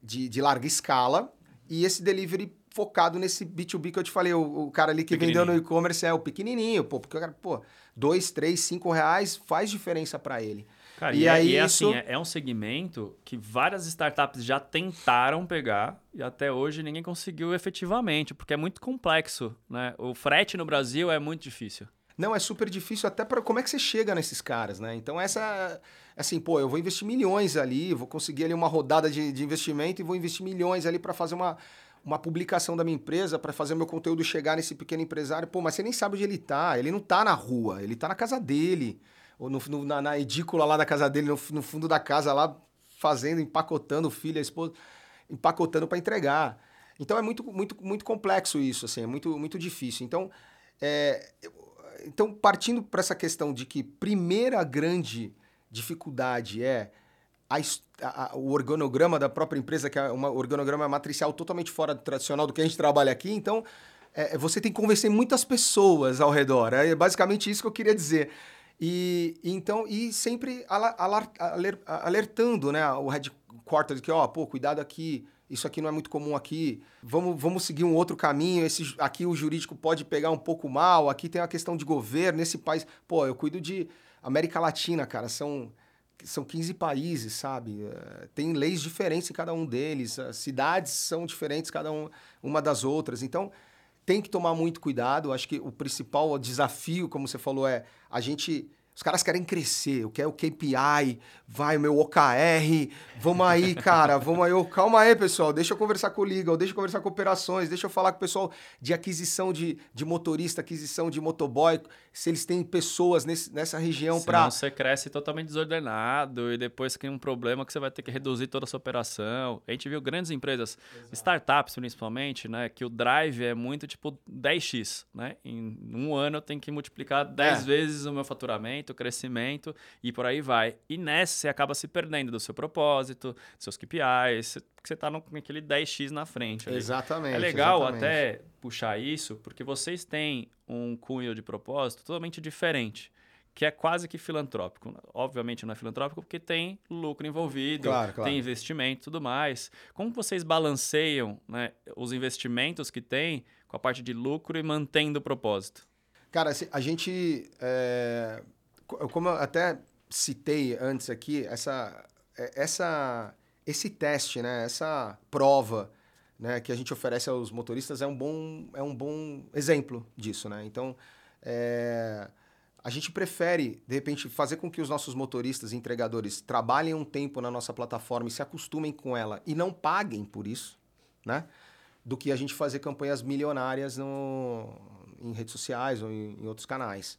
de, 0.02 0.28
de 0.28 0.42
larga 0.42 0.66
escala, 0.66 1.32
e 1.70 1.86
esse 1.86 2.02
delivery 2.02 2.52
focado 2.72 3.20
nesse 3.20 3.46
B2B 3.46 3.92
que 3.92 4.00
eu 4.00 4.04
te 4.04 4.10
falei, 4.10 4.34
o, 4.34 4.66
o 4.66 4.72
cara 4.72 4.92
ali 4.92 5.04
que 5.04 5.16
vendeu 5.16 5.46
no 5.46 5.56
e-commerce 5.56 6.04
é 6.04 6.12
o 6.12 6.18
pequenininho, 6.18 6.84
pô, 6.84 7.00
porque 7.00 7.16
o 7.16 7.20
cara, 7.20 7.32
pô, 7.32 7.62
dois, 7.96 8.32
três, 8.32 8.62
cinco 8.62 8.92
reais 8.92 9.36
faz 9.36 9.70
diferença 9.70 10.18
para 10.18 10.42
ele. 10.42 10.66
Cara, 10.98 11.16
e, 11.16 11.22
e, 11.22 11.26
é, 11.26 11.30
aí 11.30 11.50
e 11.50 11.56
é 11.56 11.66
isso... 11.66 11.88
assim, 11.88 11.98
é, 11.98 12.14
é, 12.14 12.20
um 12.20 12.26
segmento 12.26 13.16
que 13.26 13.36
várias 13.36 13.86
startups 13.88 14.44
já 14.44 14.60
tentaram 14.60 15.46
pegar 15.46 16.00
e 16.14 16.22
até 16.22 16.52
hoje 16.52 16.84
ninguém 16.84 17.04
conseguiu 17.04 17.54
efetivamente, 17.54 18.34
porque 18.34 18.54
é 18.54 18.58
muito 18.58 18.80
complexo, 18.80 19.56
né? 19.70 19.96
O 19.98 20.14
frete 20.14 20.56
no 20.56 20.66
Brasil 20.66 21.12
é 21.12 21.20
muito 21.20 21.42
difícil. 21.42 21.88
Não, 22.18 22.36
é 22.36 22.40
super 22.40 22.70
difícil 22.70 23.08
até 23.08 23.26
para 23.26 23.42
como 23.42 23.60
é 23.60 23.64
que 23.64 23.70
você 23.70 23.80
chega 23.80 24.14
nesses 24.14 24.40
caras, 24.40 24.80
né? 24.80 24.96
Então 24.96 25.20
essa 25.20 25.82
assim, 26.16 26.40
pô, 26.40 26.60
eu 26.60 26.70
vou 26.70 26.78
investir 26.78 27.08
milhões 27.08 27.58
ali, 27.58 27.94
vou 27.94 28.08
conseguir 28.08 28.46
ali 28.46 28.54
uma 28.54 28.68
rodada 28.68 29.10
de, 29.10 29.32
de 29.32 29.44
investimento 29.44 30.00
e 30.00 30.04
vou 30.04 30.16
investir 30.16 30.46
milhões 30.46 30.86
ali 30.86 31.00
para 31.00 31.12
fazer 31.12 31.34
uma, 31.34 31.58
uma 32.06 32.20
publicação 32.20 32.78
da 32.78 32.84
minha 32.84 32.96
empresa, 32.96 33.40
para 33.40 33.52
fazer 33.52 33.74
meu 33.74 33.88
conteúdo 33.88 34.24
chegar 34.24 34.56
nesse 34.56 34.76
pequeno 34.76 35.02
empresário. 35.02 35.48
Pô, 35.48 35.60
mas 35.60 35.74
você 35.74 35.82
nem 35.82 35.92
sabe 35.92 36.16
onde 36.16 36.24
ele 36.24 36.38
tá. 36.38 36.78
Ele 36.78 36.92
não 36.92 37.00
tá 37.00 37.24
na 37.24 37.34
rua, 37.34 37.82
ele 37.82 37.96
tá 37.96 38.08
na 38.08 38.16
casa 38.16 38.40
dele 38.40 39.02
no, 39.50 39.62
no, 39.68 39.86
na, 39.86 40.02
na, 40.02 40.20
edícula 40.20 40.66
lá 40.66 40.78
da 40.78 40.86
casa 40.86 41.10
dele, 41.10 41.28
no, 41.28 41.40
no, 41.52 41.62
fundo 41.62 41.88
da 41.88 42.00
casa 42.00 42.34
lá, 42.34 42.56
fazendo, 43.00 43.42
empacotando 43.42 44.08
o 44.08 44.12
filho, 44.12 44.38
a 44.38 44.42
esposa, 44.42 44.74
empacotando 45.30 45.88
para 45.88 45.98
entregar. 45.98 46.58
Então 47.00 47.18
é 47.18 47.22
muito, 47.22 47.44
muito, 47.44 47.76
muito 47.82 48.06
complexo 48.06 48.60
isso, 48.60 48.86
assim, 48.86 49.04
é 49.04 49.08
muito, 49.08 49.38
muito 49.38 49.58
difícil. 49.58 50.06
Então, 50.06 50.30
é, 50.82 51.34
então 52.06 52.34
partindo 52.34 52.82
para 52.84 53.00
essa 53.00 53.16
questão 53.16 53.54
de 53.54 53.66
que 53.66 53.84
primeira 53.84 54.64
grande 54.64 55.34
dificuldade 55.70 56.64
é 56.64 56.92
a, 57.50 57.58
a, 58.02 58.36
o 58.36 58.52
organograma 58.52 59.20
da 59.20 59.30
própria 59.30 59.60
empresa, 59.60 59.90
que 59.90 60.00
é 60.00 60.12
um 60.12 60.24
organograma 60.24 60.88
matricial 60.88 61.34
totalmente 61.34 61.72
fora 61.72 61.94
do 61.94 62.02
tradicional 62.02 62.48
do 62.48 62.54
que 62.54 62.62
a 62.62 62.64
gente 62.64 62.78
trabalha 62.78 63.12
aqui, 63.12 63.32
então 63.32 63.64
é, 64.14 64.38
você 64.38 64.62
tem 64.62 64.72
que 64.72 64.80
convencer 64.80 65.10
muitas 65.10 65.44
pessoas 65.44 66.22
ao 66.22 66.30
redor. 66.30 66.74
É 66.74 66.94
basicamente 66.96 67.50
isso 67.50 67.62
que 67.62 67.68
eu 67.68 67.72
queria 67.72 67.96
dizer. 67.96 68.30
E 68.86 69.40
então, 69.46 69.88
e 69.88 70.12
sempre 70.12 70.66
alertando, 71.88 72.70
né, 72.70 72.86
o 72.92 73.08
headquarters 73.08 74.02
que, 74.02 74.12
ó, 74.12 74.28
pô, 74.28 74.46
cuidado 74.46 74.82
aqui, 74.82 75.26
isso 75.50 75.66
aqui 75.66 75.82
não 75.82 75.88
é 75.88 75.92
muito 75.94 76.10
comum 76.10 76.36
aqui, 76.36 76.84
vamos, 77.02 77.42
vamos 77.42 77.64
seguir 77.64 77.86
um 77.86 77.96
outro 77.96 78.18
caminho, 78.18 78.66
esse, 78.66 78.94
aqui 78.98 79.26
o 79.26 79.34
jurídico 79.34 79.74
pode 79.74 80.04
pegar 80.04 80.32
um 80.32 80.38
pouco 80.38 80.68
mal, 80.68 81.10
aqui 81.10 81.30
tem 81.30 81.42
a 81.42 81.48
questão 81.48 81.78
de 81.78 81.86
governo, 81.86 82.40
nesse 82.40 82.58
país, 82.58 82.86
pô, 83.08 83.26
eu 83.26 83.34
cuido 83.34 83.62
de 83.62 83.88
América 84.22 84.60
Latina, 84.60 85.06
cara, 85.06 85.30
são, 85.30 85.72
são 86.22 86.44
15 86.44 86.74
países, 86.74 87.32
sabe? 87.32 87.86
Eh, 87.86 88.28
tem 88.36 88.52
leis 88.52 88.82
diferentes 88.82 89.30
em 89.30 89.34
cada 89.34 89.54
um 89.54 89.66
deles, 89.66 90.20
as 90.20 90.36
cidades 90.36 90.92
são 90.92 91.26
diferentes 91.26 91.72
cada 91.72 91.90
um, 91.90 92.10
uma 92.42 92.62
das 92.62 92.84
outras, 92.84 93.24
então 93.24 93.50
tem 94.06 94.22
que 94.22 94.30
tomar 94.30 94.54
muito 94.54 94.80
cuidado. 94.80 95.32
Acho 95.32 95.48
que 95.48 95.60
o 95.60 95.72
principal 95.72 96.38
desafio, 96.38 97.08
como 97.10 97.28
você 97.28 97.38
falou, 97.38 97.68
é 97.68 97.86
a 98.10 98.20
gente 98.20 98.70
os 98.96 99.02
caras 99.02 99.24
querem 99.24 99.44
crescer, 99.44 100.04
eu 100.04 100.12
quero 100.12 100.30
o 100.30 100.34
KPI, 100.34 101.20
vai 101.48 101.78
o 101.78 101.80
meu 101.80 101.98
OKR, 101.98 102.92
vamos 103.20 103.46
aí, 103.46 103.74
cara, 103.74 104.18
vamos 104.20 104.46
aí. 104.46 104.52
Eu, 104.52 104.64
calma 104.66 105.00
aí, 105.00 105.16
pessoal, 105.16 105.52
deixa 105.52 105.74
eu 105.74 105.78
conversar 105.78 106.12
com 106.12 106.22
o 106.22 106.26
Legal, 106.26 106.56
deixa 106.56 106.72
eu 106.72 106.76
conversar 106.76 107.00
com 107.00 107.10
operações, 107.10 107.70
deixa 107.70 107.88
eu 107.88 107.90
falar 107.90 108.12
com 108.12 108.18
o 108.18 108.20
pessoal 108.20 108.52
de 108.80 108.94
aquisição 108.94 109.52
de, 109.52 109.78
de 109.94 110.06
motorista, 110.06 110.62
aquisição 110.62 111.10
de 111.10 111.20
motoboy, 111.20 111.80
se 112.12 112.30
eles 112.30 112.46
têm 112.46 112.64
pessoas 112.64 113.26
nesse, 113.26 113.52
nessa 113.52 113.80
região 113.80 114.22
para. 114.22 114.50
você 114.50 114.70
cresce 114.70 115.10
totalmente 115.10 115.48
desordenado 115.48 116.54
e 116.54 116.58
depois 116.58 116.96
tem 116.96 117.10
um 117.10 117.18
problema 117.18 117.66
que 117.66 117.74
você 117.74 117.80
vai 117.80 117.90
ter 117.90 118.04
que 118.04 118.12
reduzir 118.12 118.48
toda 118.48 118.66
a 118.66 118.68
sua 118.68 118.78
operação. 118.78 119.62
A 119.68 119.72
gente 119.72 119.90
viu 119.90 120.00
grandes 120.02 120.30
empresas, 120.30 120.78
Exato. 120.96 121.14
startups 121.14 121.76
principalmente, 121.76 122.48
né, 122.48 122.70
que 122.70 122.86
o 122.86 122.90
drive 122.90 123.44
é 123.44 123.54
muito 123.54 123.88
tipo 123.88 124.18
10x, 124.30 125.06
né? 125.14 125.36
Em 125.44 125.78
um 125.94 126.16
ano 126.16 126.38
eu 126.38 126.42
tenho 126.42 126.60
que 126.60 126.72
multiplicar 126.72 127.26
10 127.26 127.60
é. 127.60 127.66
vezes 127.66 128.06
o 128.06 128.14
meu 128.14 128.24
faturamento 128.24 128.83
crescimento 128.92 129.76
e 130.02 130.12
por 130.12 130.26
aí 130.26 130.42
vai. 130.42 130.76
E 130.90 130.98
nessa 130.98 131.36
você 131.36 131.48
acaba 131.48 131.76
se 131.76 131.88
perdendo 131.88 132.32
do 132.32 132.40
seu 132.40 132.56
propósito, 132.56 133.34
dos 133.34 133.64
seus 133.64 133.78
KPIs, 133.78 134.58
porque 134.76 134.88
você 134.88 134.96
está 134.96 135.12
naquele 135.12 135.62
10x 135.62 136.10
na 136.10 136.26
frente. 136.26 136.68
Ali. 136.68 136.78
Exatamente. 136.78 137.36
É 137.36 137.38
legal 137.38 137.82
exatamente. 137.84 138.04
até 138.04 138.42
puxar 138.60 139.00
isso, 139.00 139.36
porque 139.36 139.64
vocês 139.64 140.04
têm 140.04 140.50
um 140.68 140.98
cunho 140.98 141.36
de 141.36 141.44
propósito 141.44 142.04
totalmente 142.04 142.42
diferente 142.42 143.14
que 143.56 143.66
é 143.66 143.72
quase 143.72 144.08
que 144.08 144.18
filantrópico. 144.18 144.96
Obviamente 145.14 145.66
não 145.66 145.74
é 145.74 145.76
filantrópico 145.76 146.22
porque 146.22 146.40
tem 146.40 146.80
lucro 146.90 147.28
envolvido, 147.28 147.84
Claro, 147.84 148.14
claro. 148.14 148.30
tem 148.30 148.40
investimento 148.40 149.02
e 149.02 149.04
tudo 149.04 149.22
mais. 149.22 149.72
Como 149.94 150.10
vocês 150.12 150.44
balanceiam 150.44 151.40
né, 151.48 151.72
os 151.96 152.12
investimentos 152.12 152.90
que 152.90 153.02
tem 153.02 153.46
com 153.68 153.76
a 153.78 153.80
parte 153.80 154.02
de 154.02 154.14
lucro 154.14 154.58
e 154.58 154.64
mantendo 154.64 155.20
o 155.20 155.22
propósito? 155.22 155.88
Cara, 156.32 156.50
assim, 156.50 156.68
a 156.72 156.80
gente. 156.80 157.48
é, 157.62 158.42
como 158.88 159.30
eu 159.30 159.34
até 159.34 159.80
citei 160.10 160.78
antes 160.80 161.10
aqui, 161.10 161.46
essa, 161.46 162.06
é, 162.38 162.52
essa, 162.56 163.34
esse 163.66 163.90
teste, 163.90 164.42
né, 164.42 164.66
essa 164.66 165.18
prova 165.32 165.92
né, 166.40 166.60
que 166.60 166.72
a 166.72 166.76
gente 166.76 166.92
oferece 166.94 167.30
aos 167.30 167.52
motoristas 167.52 168.02
é 168.02 168.08
um 168.08 168.16
bom, 168.16 168.68
é 168.74 168.84
um 168.84 168.94
bom 168.94 169.44
exemplo 169.54 170.06
disso. 170.16 170.50
Né? 170.50 170.66
Então, 170.66 170.96
é, 171.42 172.30
a 172.84 172.90
gente 172.90 173.12
prefere, 173.12 173.82
de 173.88 173.96
repente, 173.96 174.28
fazer 174.30 174.58
com 174.58 174.70
que 174.70 174.82
os 174.82 174.90
nossos 174.90 175.16
motoristas 175.16 175.72
e 175.72 175.76
entregadores 175.76 176.42
trabalhem 176.42 176.94
um 176.94 177.06
tempo 177.06 177.40
na 177.42 177.50
nossa 177.50 177.74
plataforma 177.74 178.28
e 178.28 178.32
se 178.32 178.42
acostumem 178.42 178.92
com 178.92 179.16
ela 179.16 179.42
e 179.46 179.56
não 179.56 179.72
paguem 179.72 180.26
por 180.26 180.46
isso, 180.46 180.78
né? 181.26 181.46
do 182.06 182.18
que 182.18 182.32
a 182.32 182.36
gente 182.36 182.54
fazer 182.54 182.80
campanhas 182.80 183.22
milionárias 183.22 183.98
no, 183.98 184.70
em 185.22 185.32
redes 185.32 185.54
sociais 185.54 186.02
ou 186.02 186.12
em, 186.12 186.38
em 186.42 186.48
outros 186.48 186.66
canais. 186.66 187.18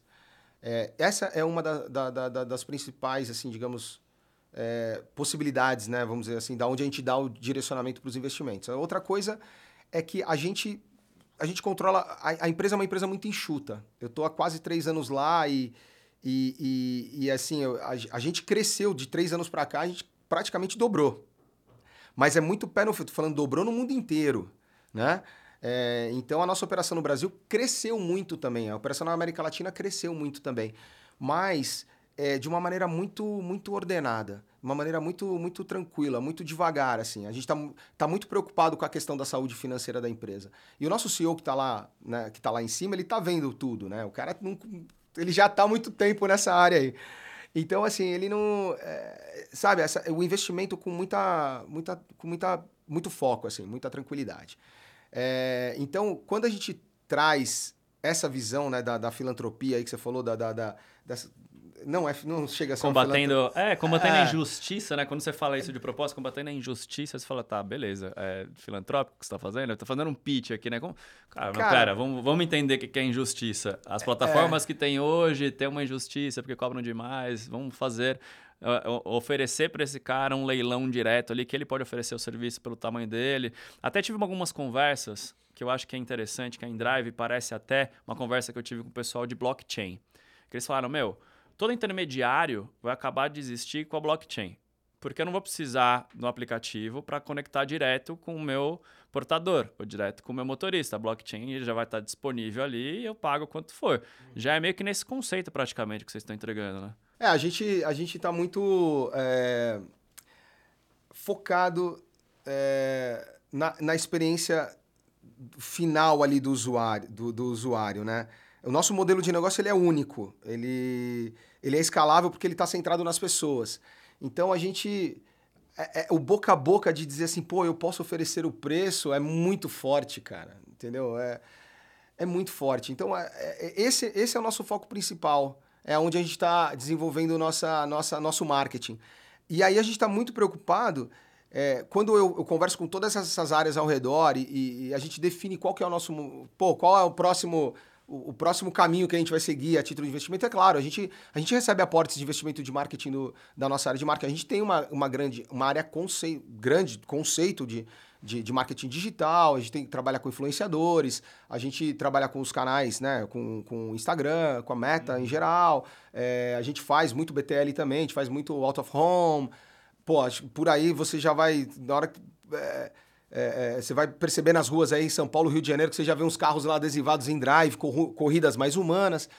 É, 0.67 0.91
essa 0.97 1.27
é 1.27 1.43
uma 1.43 1.61
da- 1.61 1.87
da- 1.87 2.09
da- 2.09 2.29
da- 2.29 2.43
das 2.43 2.63
principais, 2.63 3.29
assim, 3.29 3.51
digamos, 3.51 4.01
é, 4.51 5.03
possibilidades, 5.13 5.87
né? 5.87 6.03
Vamos 6.03 6.25
dizer 6.25 6.39
assim, 6.39 6.57
da 6.57 6.65
onde 6.65 6.81
a 6.81 6.85
gente 6.85 7.03
dá 7.03 7.15
o 7.15 7.29
direcionamento 7.29 8.01
para 8.01 8.09
os 8.09 8.15
investimentos. 8.15 8.67
A 8.67 8.75
outra 8.75 8.99
coisa 8.99 9.39
é 9.91 10.01
que 10.01 10.23
a 10.23 10.35
gente 10.35 10.81
a 11.37 11.45
gente 11.45 11.61
controla. 11.61 11.99
A, 12.21 12.45
a 12.45 12.49
empresa 12.49 12.73
é 12.75 12.77
uma 12.77 12.85
empresa 12.85 13.05
muito 13.05 13.27
enxuta. 13.27 13.85
Eu 13.99 14.07
estou 14.07 14.25
há 14.25 14.29
quase 14.29 14.59
três 14.59 14.87
anos 14.87 15.09
lá 15.09 15.47
e, 15.47 15.73
e, 16.23 16.55
e, 17.13 17.25
e, 17.25 17.31
assim, 17.31 17.61
eu- 17.61 17.75
a, 17.83 17.89
a 17.89 18.19
gente 18.19 18.41
cresceu 18.41 18.93
de 18.93 19.05
três 19.07 19.33
anos 19.33 19.49
para 19.49 19.65
cá, 19.67 19.81
a 19.81 19.87
gente 19.87 20.09
praticamente 20.27 20.77
dobrou. 20.77 21.27
Mas 22.15 22.35
é 22.37 22.41
muito 22.41 22.67
pé 22.67 22.85
no 22.85 22.93
fio, 22.93 23.05
tô 23.05 23.11
falando 23.13 23.35
dobrou 23.35 23.63
no 23.65 23.71
mundo 23.71 23.91
inteiro, 23.91 24.49
né? 24.93 25.21
É, 25.67 26.11
então 26.13 26.43
a 26.43 26.45
nossa 26.45 26.63
operação 26.63 26.95
no 26.95 27.01
Brasil 27.01 27.31
cresceu 27.49 27.97
muito 27.99 28.37
também, 28.37 28.69
a 28.69 28.75
operação 28.75 29.03
na 29.03 29.13
América 29.13 29.41
Latina 29.41 29.71
cresceu 29.71 30.13
muito 30.13 30.39
também, 30.39 30.75
mas 31.19 31.87
é, 32.15 32.37
de 32.37 32.47
uma 32.47 32.61
maneira 32.61 32.87
muito 32.87 33.25
muito 33.25 33.73
ordenada, 33.73 34.43
de 34.59 34.63
uma 34.63 34.75
maneira 34.75 35.01
muito 35.01 35.25
muito 35.39 35.63
tranquila, 35.63 36.21
muito 36.21 36.43
devagar 36.43 36.99
assim. 36.99 37.25
A 37.25 37.31
gente 37.31 37.41
está 37.41 37.57
tá 37.97 38.07
muito 38.07 38.27
preocupado 38.27 38.77
com 38.77 38.85
a 38.85 38.89
questão 38.89 39.17
da 39.17 39.25
saúde 39.25 39.55
financeira 39.55 39.99
da 39.99 40.07
empresa. 40.07 40.51
E 40.79 40.85
o 40.85 40.89
nosso 40.89 41.09
CEO 41.09 41.35
que 41.35 41.41
está 41.41 41.55
lá, 41.55 41.89
né, 41.99 42.29
que 42.29 42.39
tá 42.39 42.51
lá 42.51 42.61
em 42.61 42.67
cima, 42.67 42.93
ele 42.93 43.01
está 43.01 43.19
vendo 43.19 43.51
tudo, 43.51 43.89
né? 43.89 44.05
O 44.05 44.11
cara 44.11 44.37
não, 44.39 44.55
ele 45.17 45.31
já 45.31 45.47
está 45.47 45.63
há 45.63 45.67
muito 45.67 45.89
tempo 45.89 46.27
nessa 46.27 46.53
área 46.53 46.77
aí. 46.77 46.93
Então, 47.55 47.83
assim, 47.83 48.05
ele 48.05 48.29
não. 48.29 48.75
é, 48.79 49.47
sabe, 49.51 49.81
essa, 49.81 50.03
o 50.11 50.21
investimento 50.21 50.77
com 50.77 50.91
muita, 50.91 51.63
muita, 51.67 51.99
com 52.19 52.27
muita, 52.27 52.63
muito 52.87 53.09
foco, 53.09 53.47
assim, 53.47 53.63
muita 53.63 53.89
tranquilidade. 53.89 54.59
É, 55.17 55.73
então, 55.77 56.21
quando 56.27 56.43
a 56.45 56.49
gente 56.49 56.79
traz 57.07 57.73
essa 58.03 58.27
visão 58.27 58.69
né, 58.69 58.81
da, 58.81 58.97
da 58.97 59.09
filantropia 59.11 59.77
aí 59.77 59.83
que 59.83 59.89
você 59.89 59.97
falou, 59.97 60.21
da, 60.21 60.35
da, 60.35 60.51
da- 60.51 60.75
dessa- 61.05 61.31
não, 61.85 62.09
é, 62.09 62.15
não 62.23 62.47
chega 62.47 62.73
a 62.73 62.77
ser 62.77 62.87
uma 62.87 62.93
Combatendo, 62.93 63.51
é, 63.53 63.75
combatendo 63.75 64.15
É. 64.15 64.21
a 64.21 64.23
injustiça, 64.25 64.95
né? 64.95 65.05
Quando 65.05 65.21
você 65.21 65.31
fala 65.31 65.57
isso 65.57 65.71
de 65.71 65.79
propósito, 65.79 66.15
combatendo 66.15 66.49
a 66.49 66.53
injustiça, 66.53 67.17
você 67.19 67.25
fala, 67.25 67.43
tá, 67.43 67.61
beleza, 67.61 68.11
é 68.15 68.47
filantrópico 68.55 69.17
que 69.19 69.25
você 69.25 69.29
tá 69.29 69.37
fazendo? 69.39 69.71
Eu 69.71 69.77
tô 69.77 69.85
fazendo 69.85 70.09
um 70.09 70.13
pitch 70.13 70.51
aqui, 70.51 70.69
né? 70.69 70.79
Como... 70.79 70.95
Cara, 71.29 71.51
Cara- 71.53 71.69
pera, 71.69 71.95
vamos, 71.95 72.23
vamos 72.23 72.43
entender 72.43 72.75
o 72.75 72.79
que 72.79 72.87
que 72.87 72.97
é 72.99 73.03
injustiça. 73.03 73.79
As 73.85 74.01
plataformas 74.03 74.65
que 74.65 74.73
tem 74.73 74.99
hoje 74.99 75.51
têm 75.51 75.67
uma 75.67 75.83
injustiça 75.83 76.41
porque 76.41 76.55
cobram 76.55 76.81
demais, 76.81 77.47
vamos 77.47 77.75
fazer... 77.75 78.19
é, 78.65 78.81
oferecer 79.05 79.69
para 79.69 79.83
esse 79.83 79.99
cara 79.99 80.35
um 80.35 80.43
leilão 80.43 80.89
direto 80.89 81.31
ali, 81.31 81.45
que 81.45 81.55
ele 81.55 81.65
pode 81.65 81.83
oferecer 81.83 82.15
o 82.15 82.19
serviço 82.19 82.59
pelo 82.59 82.75
tamanho 82.75 83.07
dele. 83.07 83.53
Até 83.81 84.01
tive 84.01 84.19
algumas 84.19 84.51
conversas 84.51 85.35
que 85.53 85.63
eu 85.63 85.69
acho 85.69 85.87
que 85.87 85.95
é 85.95 85.99
interessante, 85.99 86.57
que 86.57 86.65
a 86.65 86.67
InDrive 86.67 87.11
parece 87.11 87.53
até 87.53 87.91
uma 88.07 88.15
conversa 88.15 88.51
que 88.51 88.57
eu 88.57 88.63
tive 88.63 88.81
com 88.81 88.89
o 88.89 88.91
pessoal 88.91 89.27
de 89.27 89.35
blockchain. 89.35 89.99
Que 90.49 90.57
eles 90.57 90.65
falaram, 90.65 90.89
meu, 90.89 91.17
todo 91.55 91.71
intermediário 91.71 92.67
vai 92.81 92.91
acabar 92.91 93.29
de 93.29 93.39
existir 93.39 93.85
com 93.85 93.97
a 93.97 93.99
blockchain. 93.99 94.57
Porque 94.99 95.21
eu 95.21 95.25
não 95.25 95.31
vou 95.31 95.41
precisar 95.41 96.09
do 96.15 96.25
aplicativo 96.25 97.03
para 97.03 97.21
conectar 97.21 97.63
direto 97.65 98.17
com 98.17 98.35
o 98.35 98.41
meu 98.41 98.81
portador, 99.11 99.69
ou 99.77 99.85
direto 99.85 100.23
com 100.23 100.33
o 100.33 100.35
meu 100.35 100.43
motorista. 100.43 100.95
A 100.95 100.99
blockchain 100.99 101.51
ele 101.51 101.63
já 101.63 101.73
vai 101.73 101.83
estar 101.83 101.99
disponível 101.99 102.63
ali 102.63 103.01
e 103.01 103.05
eu 103.05 103.13
pago 103.13 103.45
quanto 103.45 103.73
for. 103.73 104.01
Já 104.35 104.55
é 104.55 104.59
meio 104.59 104.73
que 104.73 104.83
nesse 104.83 105.05
conceito 105.05 105.51
praticamente 105.51 106.03
que 106.03 106.11
vocês 106.11 106.23
estão 106.23 106.35
entregando, 106.35 106.81
né? 106.87 106.95
É, 107.19 107.27
a 107.27 107.37
gente, 107.37 107.83
a 107.83 107.93
gente 107.93 108.19
tá 108.19 108.31
muito 108.31 109.09
é, 109.13 109.79
focado 111.11 112.03
é, 112.45 113.35
na, 113.51 113.75
na 113.79 113.95
experiência 113.95 114.75
final 115.57 116.23
ali 116.23 116.39
do 116.39 116.51
usuário, 116.51 117.09
do, 117.09 117.31
do 117.31 117.45
usuário, 117.45 118.03
né? 118.03 118.27
O 118.63 118.71
nosso 118.71 118.93
modelo 118.93 119.21
de 119.21 119.31
negócio 119.31 119.61
ele 119.61 119.69
é 119.69 119.73
único, 119.73 120.35
ele, 120.43 121.33
ele 121.61 121.77
é 121.77 121.79
escalável 121.79 122.29
porque 122.31 122.47
ele 122.47 122.53
está 122.53 122.65
centrado 122.65 123.03
nas 123.03 123.19
pessoas. 123.19 123.79
Então 124.21 124.51
a 124.51 124.57
gente 124.57 125.21
é- 125.77 126.01
é- 126.01 126.07
o 126.09 126.19
boca 126.19 126.53
a 126.53 126.55
boca 126.55 126.91
de 126.93 127.05
dizer 127.05 127.25
assim, 127.25 127.41
pô, 127.41 127.65
eu 127.65 127.75
posso 127.75 128.01
oferecer 128.01 128.45
o 128.45 128.51
preço 128.51 129.13
é 129.13 129.19
muito 129.19 129.69
forte, 129.69 130.19
cara, 130.21 130.57
entendeu? 130.67 131.17
É, 131.19 131.41
é 132.17 132.25
muito 132.25 132.51
forte. 132.51 132.91
Então, 132.91 133.15
é- 133.15 133.29
é- 133.35 133.81
esse, 133.81 134.07
esse 134.15 134.37
é 134.37 134.39
o 134.39 134.43
nosso 134.43 134.63
foco 134.63 134.87
principal. 134.87 135.61
É 135.85 135.97
onde 135.97 136.17
a 136.17 136.21
gente 136.21 136.31
está 136.31 136.73
desenvolvendo 136.73 137.37
nossa, 137.37 137.85
nossa, 137.85 138.19
nosso 138.19 138.43
marketing. 138.43 138.99
E 139.47 139.61
aí 139.61 139.77
a 139.77 139.83
gente 139.83 139.93
está 139.93 140.07
muito 140.07 140.33
preocupado 140.33 141.09
é, 141.51 141.85
quando 141.87 142.17
eu, 142.17 142.35
eu 142.37 142.43
converso 142.43 142.77
com 142.77 142.87
todas 142.87 143.15
essas 143.15 143.51
áreas 143.51 143.77
ao 143.77 143.85
redor 143.85 144.35
e, 144.35 144.87
e 144.87 144.93
a 144.93 144.97
gente 144.97 145.21
define 145.21 145.55
qual 145.55 145.73
que 145.75 145.83
é 145.83 145.87
o 145.87 145.89
nosso... 145.89 146.11
Pô, 146.57 146.75
qual 146.75 146.97
é 146.97 147.03
o 147.03 147.11
próximo... 147.11 147.75
O, 148.07 148.31
próximo 148.31 148.71
caminho 148.71 149.07
que 149.07 149.15
a 149.15 149.19
gente 149.19 149.31
vai 149.31 149.39
seguir 149.39 149.79
a 149.79 149.81
título 149.81 150.05
de 150.05 150.11
investimento, 150.11 150.45
é 150.45 150.49
claro, 150.49 150.77
a 150.77 150.81
gente, 150.81 151.09
a 151.33 151.39
gente 151.39 151.51
recebe 151.55 151.81
aportes 151.81 152.15
de 152.17 152.21
investimento 152.21 152.61
de 152.61 152.71
marketing 152.71 153.09
do- 153.09 153.33
da 153.57 153.67
nossa 153.67 153.89
área 153.89 153.97
de 153.97 154.05
marketing. 154.05 154.31
A 154.31 154.35
gente 154.35 154.45
tem 154.45 154.61
uma, 154.61 154.87
uma 154.91 155.09
grande, 155.09 155.43
uma 155.49 155.65
área 155.65 155.83
conce, 155.83 156.39
grande, 156.47 156.99
conceito 156.99 157.65
de, 157.65 157.83
de, 158.25 158.41
de 158.41 158.51
marketing 158.51 158.87
digital, 158.89 159.55
a 159.55 159.59
gente 159.59 159.71
tem 159.71 159.85
que 159.85 159.89
trabalhar 159.91 160.17
com 160.19 160.27
influenciadores, 160.29 161.21
a 161.47 161.57
gente 161.59 161.93
trabalha 161.93 162.27
com 162.27 162.41
os 162.41 162.51
canais, 162.51 162.99
né? 162.99 163.27
Com, 163.29 163.63
com 163.63 163.91
o 163.91 163.95
Instagram, 163.95 164.63
com 164.63 164.73
a 164.73 164.75
Meta 164.75 165.19
em 165.19 165.25
geral. 165.25 165.85
É, 166.11 166.55
a 166.57 166.61
gente 166.63 166.81
faz 166.81 167.13
muito 167.13 167.33
BTL 167.33 167.71
também, 167.73 167.99
a 167.99 168.01
gente 168.01 168.13
faz 168.13 168.27
muito 168.27 168.51
out 168.65 168.79
of 168.79 168.89
home. 168.91 169.49
Pô, 170.03 170.19
por 170.53 170.67
aí 170.67 170.91
você 170.91 171.19
já 171.19 171.33
vai. 171.33 171.67
Na 171.77 171.95
hora 171.95 172.07
que. 172.07 172.19
é, 172.51 172.91
é, 173.31 173.81
você 173.81 173.93
vai 173.93 174.07
perceber 174.07 174.53
nas 174.53 174.67
ruas 174.69 174.91
aí 174.93 175.05
em 175.05 175.09
São 175.09 175.27
Paulo, 175.27 175.49
Rio 175.49 175.61
de 175.61 175.67
Janeiro, 175.67 175.89
que 175.89 175.95
você 175.95 176.03
já 176.03 176.15
vê 176.15 176.23
uns 176.23 176.37
carros 176.37 176.65
lá 176.65 176.75
adesivados 176.75 177.27
em 177.27 177.37
drive, 177.37 177.75
corru- 177.77 178.13
corridas 178.13 178.55
mais 178.57 178.75
humanas. 178.75 179.29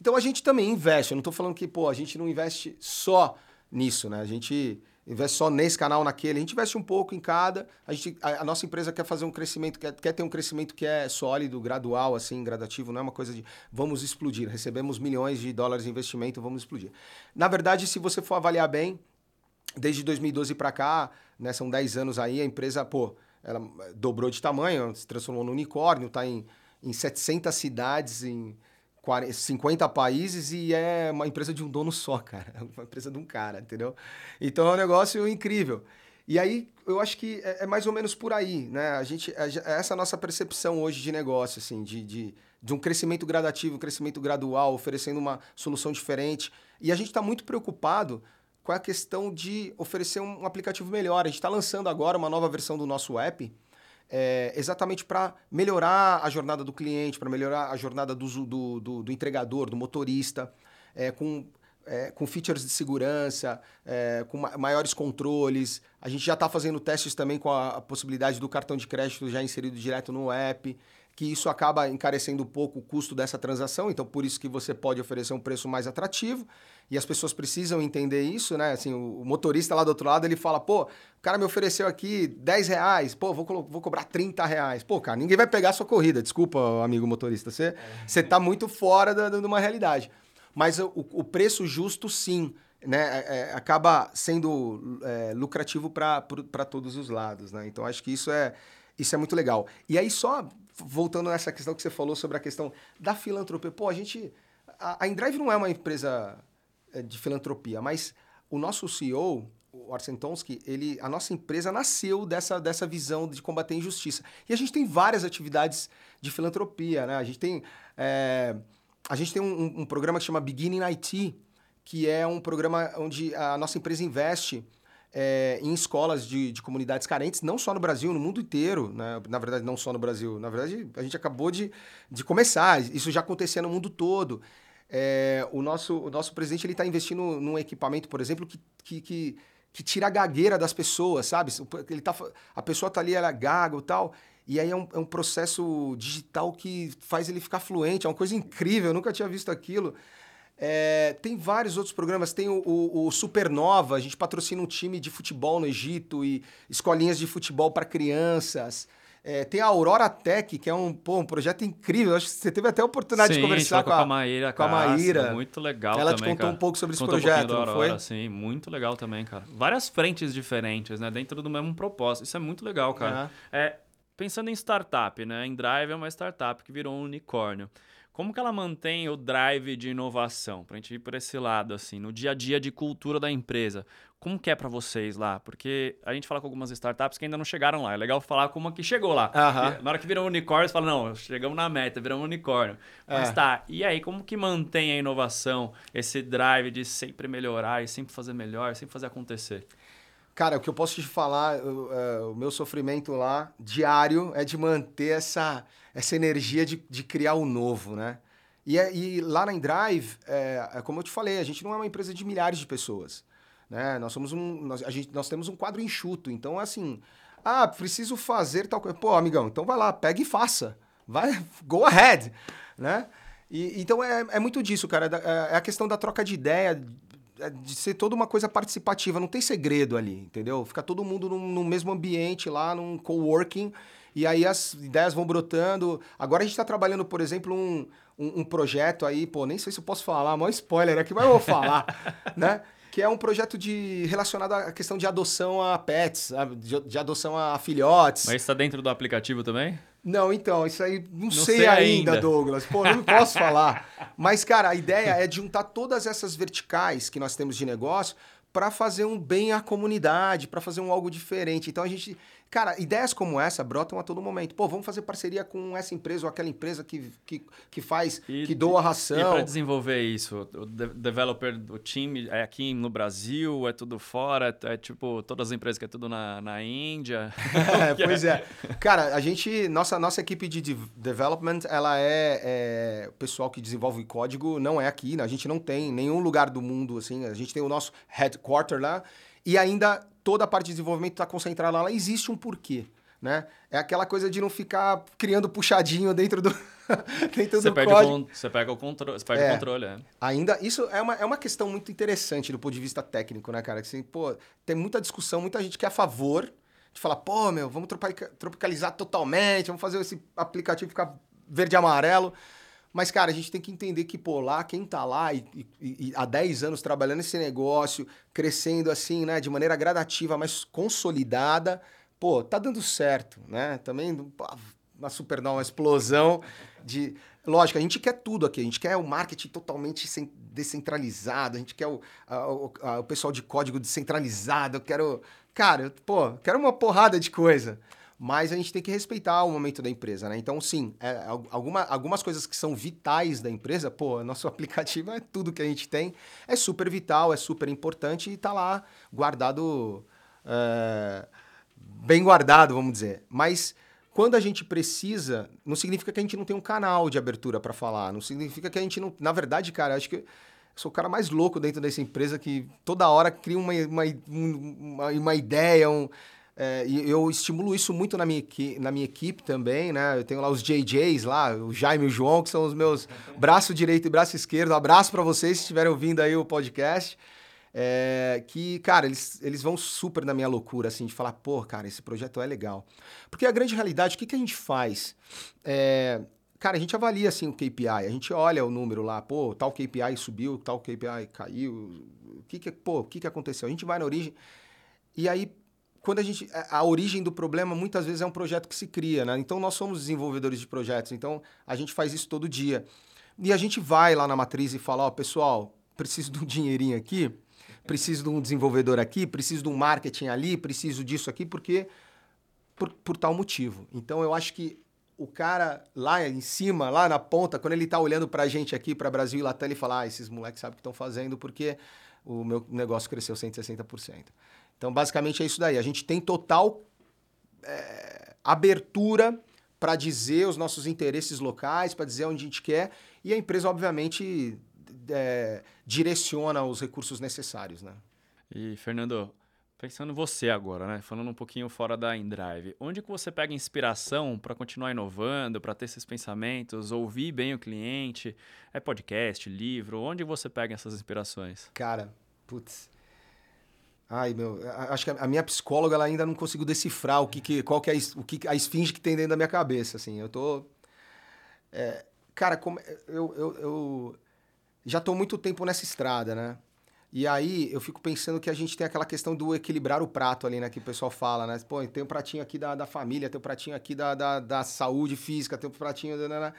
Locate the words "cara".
32.22-32.54, 33.24-33.60, 81.22-81.38, 85.00-85.16, 166.46-166.54, 169.24-169.42, 172.94-173.22, 200.34-200.56, 224.86-225.06, 254.44-254.68, 262.52-262.78, 278.78-279.14, 303.62-303.80, 313.10-313.30, 335.52-335.84, 359.72-359.96, 360.94-361.08, 378.80-379.06, 381.64-381.88, 386.58-386.76, 415.26-415.84, 451.72-452.12, 462.34-462.56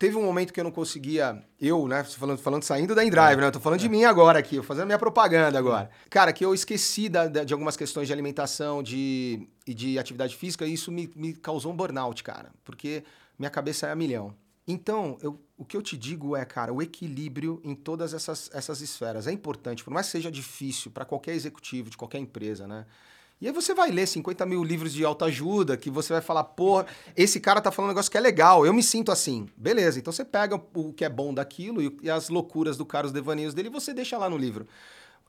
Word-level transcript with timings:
Teve 0.00 0.16
um 0.16 0.22
momento 0.22 0.50
que 0.50 0.58
eu 0.58 0.64
não 0.64 0.70
conseguia, 0.70 1.44
eu, 1.60 1.86
né, 1.86 2.02
falando, 2.04 2.38
falando 2.38 2.62
saindo 2.62 2.94
da 2.94 3.04
InDrive, 3.04 3.36
né? 3.38 3.46
Eu 3.48 3.52
tô 3.52 3.60
falando 3.60 3.80
de 3.80 3.86
mim 3.86 4.04
agora 4.04 4.38
aqui, 4.38 4.56
eu 4.56 4.62
fazendo 4.62 4.86
minha 4.86 4.98
propaganda 4.98 5.58
agora. 5.58 5.90
Cara, 6.08 6.32
que 6.32 6.42
eu 6.42 6.54
esqueci 6.54 7.06
da- 7.10 7.28
da- 7.28 7.44
de 7.44 7.52
algumas 7.52 7.76
questões 7.76 8.06
de 8.06 8.12
alimentação 8.14 8.82
de, 8.82 9.46
e 9.66 9.74
de 9.74 9.98
atividade 9.98 10.34
física 10.34 10.64
e 10.64 10.72
isso 10.72 10.90
me, 10.90 11.12
me 11.14 11.34
causou 11.34 11.70
um 11.70 11.76
burnout, 11.76 12.24
cara. 12.24 12.50
Porque 12.64 13.04
minha 13.38 13.50
cabeça 13.50 13.88
é 13.88 13.92
a 13.92 13.94
milhão. 13.94 14.34
Então, 14.66 15.18
eu- 15.20 15.38
o 15.58 15.66
que 15.66 15.76
eu 15.76 15.82
te 15.82 15.98
digo 15.98 16.34
é, 16.34 16.46
cara, 16.46 16.72
o 16.72 16.80
equilíbrio 16.80 17.60
em 17.62 17.74
todas 17.74 18.14
essas, 18.14 18.48
essas 18.54 18.80
esferas 18.80 19.26
é 19.26 19.32
importante, 19.32 19.84
por 19.84 19.92
mais 19.92 20.06
que 20.06 20.12
seja 20.12 20.30
difícil 20.30 20.90
para 20.90 21.04
qualquer 21.04 21.34
executivo 21.34 21.90
de 21.90 21.98
qualquer 21.98 22.20
empresa, 22.20 22.66
né? 22.66 22.86
E 23.40 23.46
aí 23.46 23.52
você 23.52 23.72
vai 23.74 23.90
ler 23.90 24.06
50 24.06 24.44
mil 24.44 24.62
livros 24.62 24.92
de 24.92 25.02
autoajuda, 25.04 25.76
que 25.76 25.90
você 25.90 26.12
vai 26.12 26.20
falar, 26.20 26.44
porra, 26.44 26.86
esse 27.16 27.40
cara 27.40 27.60
tá 27.60 27.70
falando 27.70 27.88
um 27.90 27.92
negócio 27.92 28.10
que 28.10 28.18
é 28.18 28.20
legal, 28.20 28.66
eu 28.66 28.72
me 28.74 28.82
sinto 28.82 29.10
assim. 29.10 29.48
Beleza, 29.56 29.98
então 29.98 30.12
você 30.12 30.24
pega 30.24 30.60
o 30.74 30.92
que 30.92 31.04
é 31.04 31.08
bom 31.08 31.32
daquilo 31.32 31.80
e, 31.80 32.10
as 32.10 32.28
loucuras 32.28 32.76
do 32.76 32.84
cara, 32.84 33.06
os 33.06 33.12
devaneios 33.12 33.54
dele, 33.54 33.68
e 33.68 33.72
você 33.72 33.94
deixa 33.94 34.18
lá 34.18 34.28
no 34.28 34.36
livro. 34.36 34.66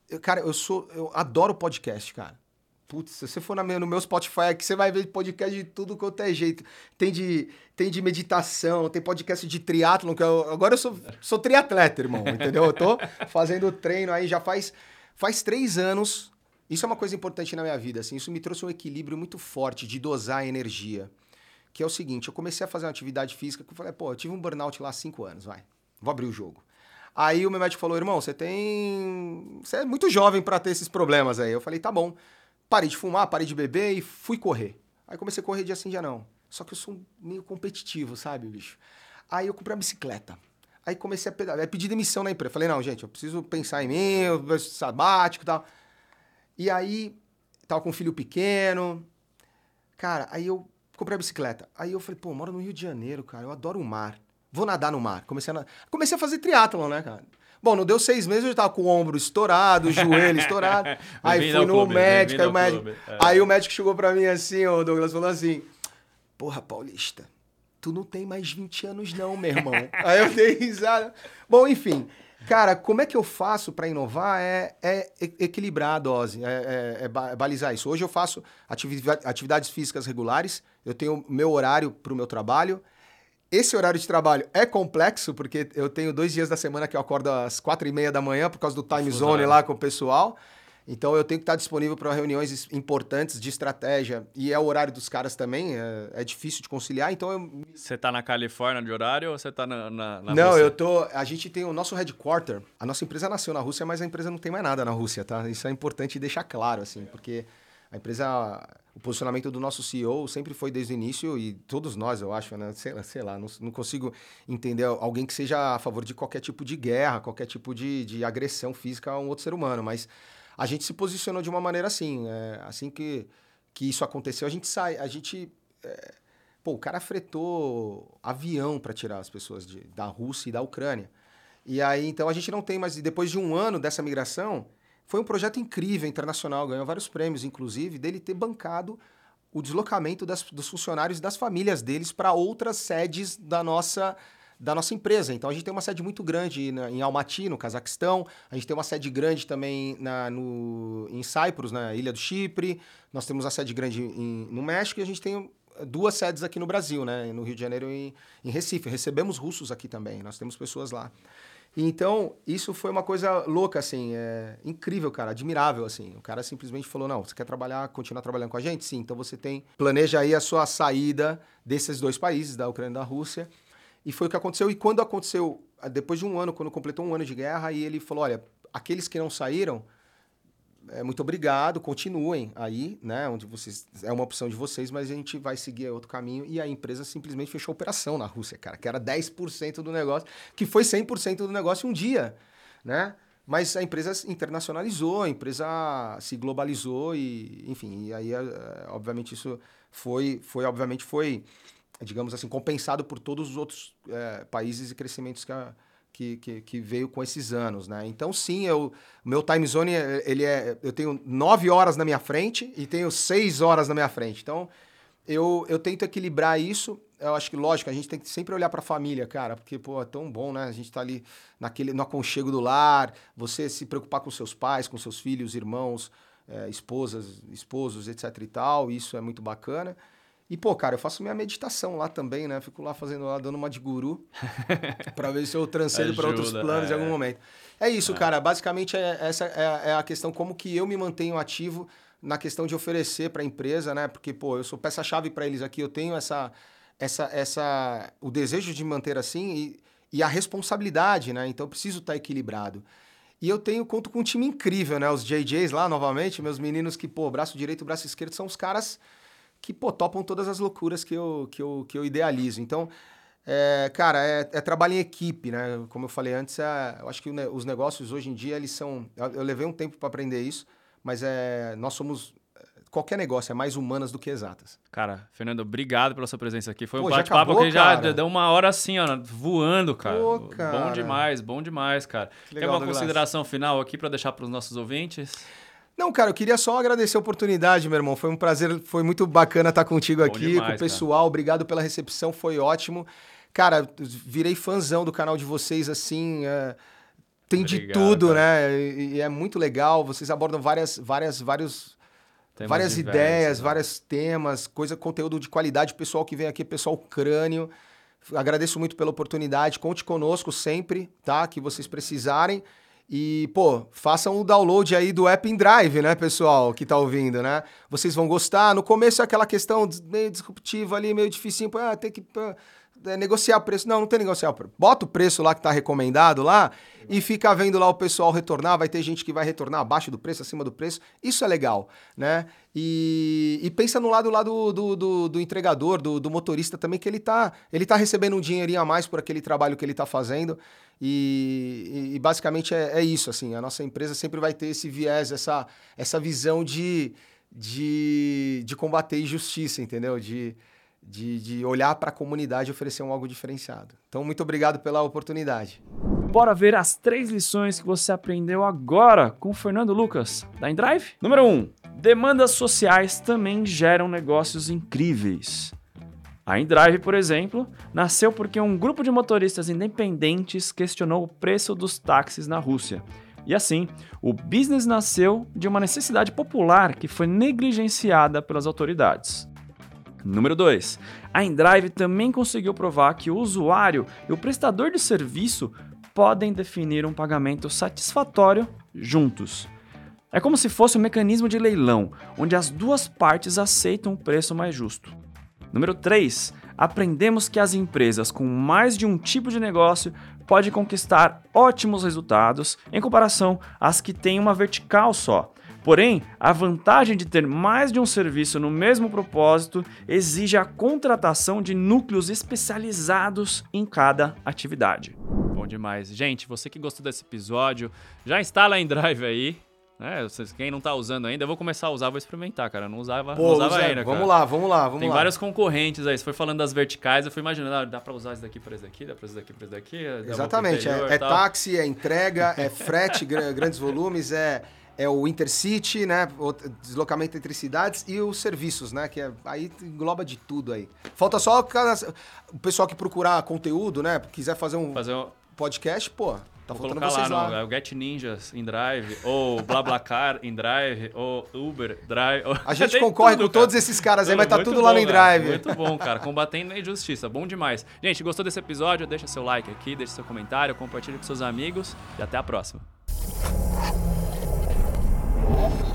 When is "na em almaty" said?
146.71-147.49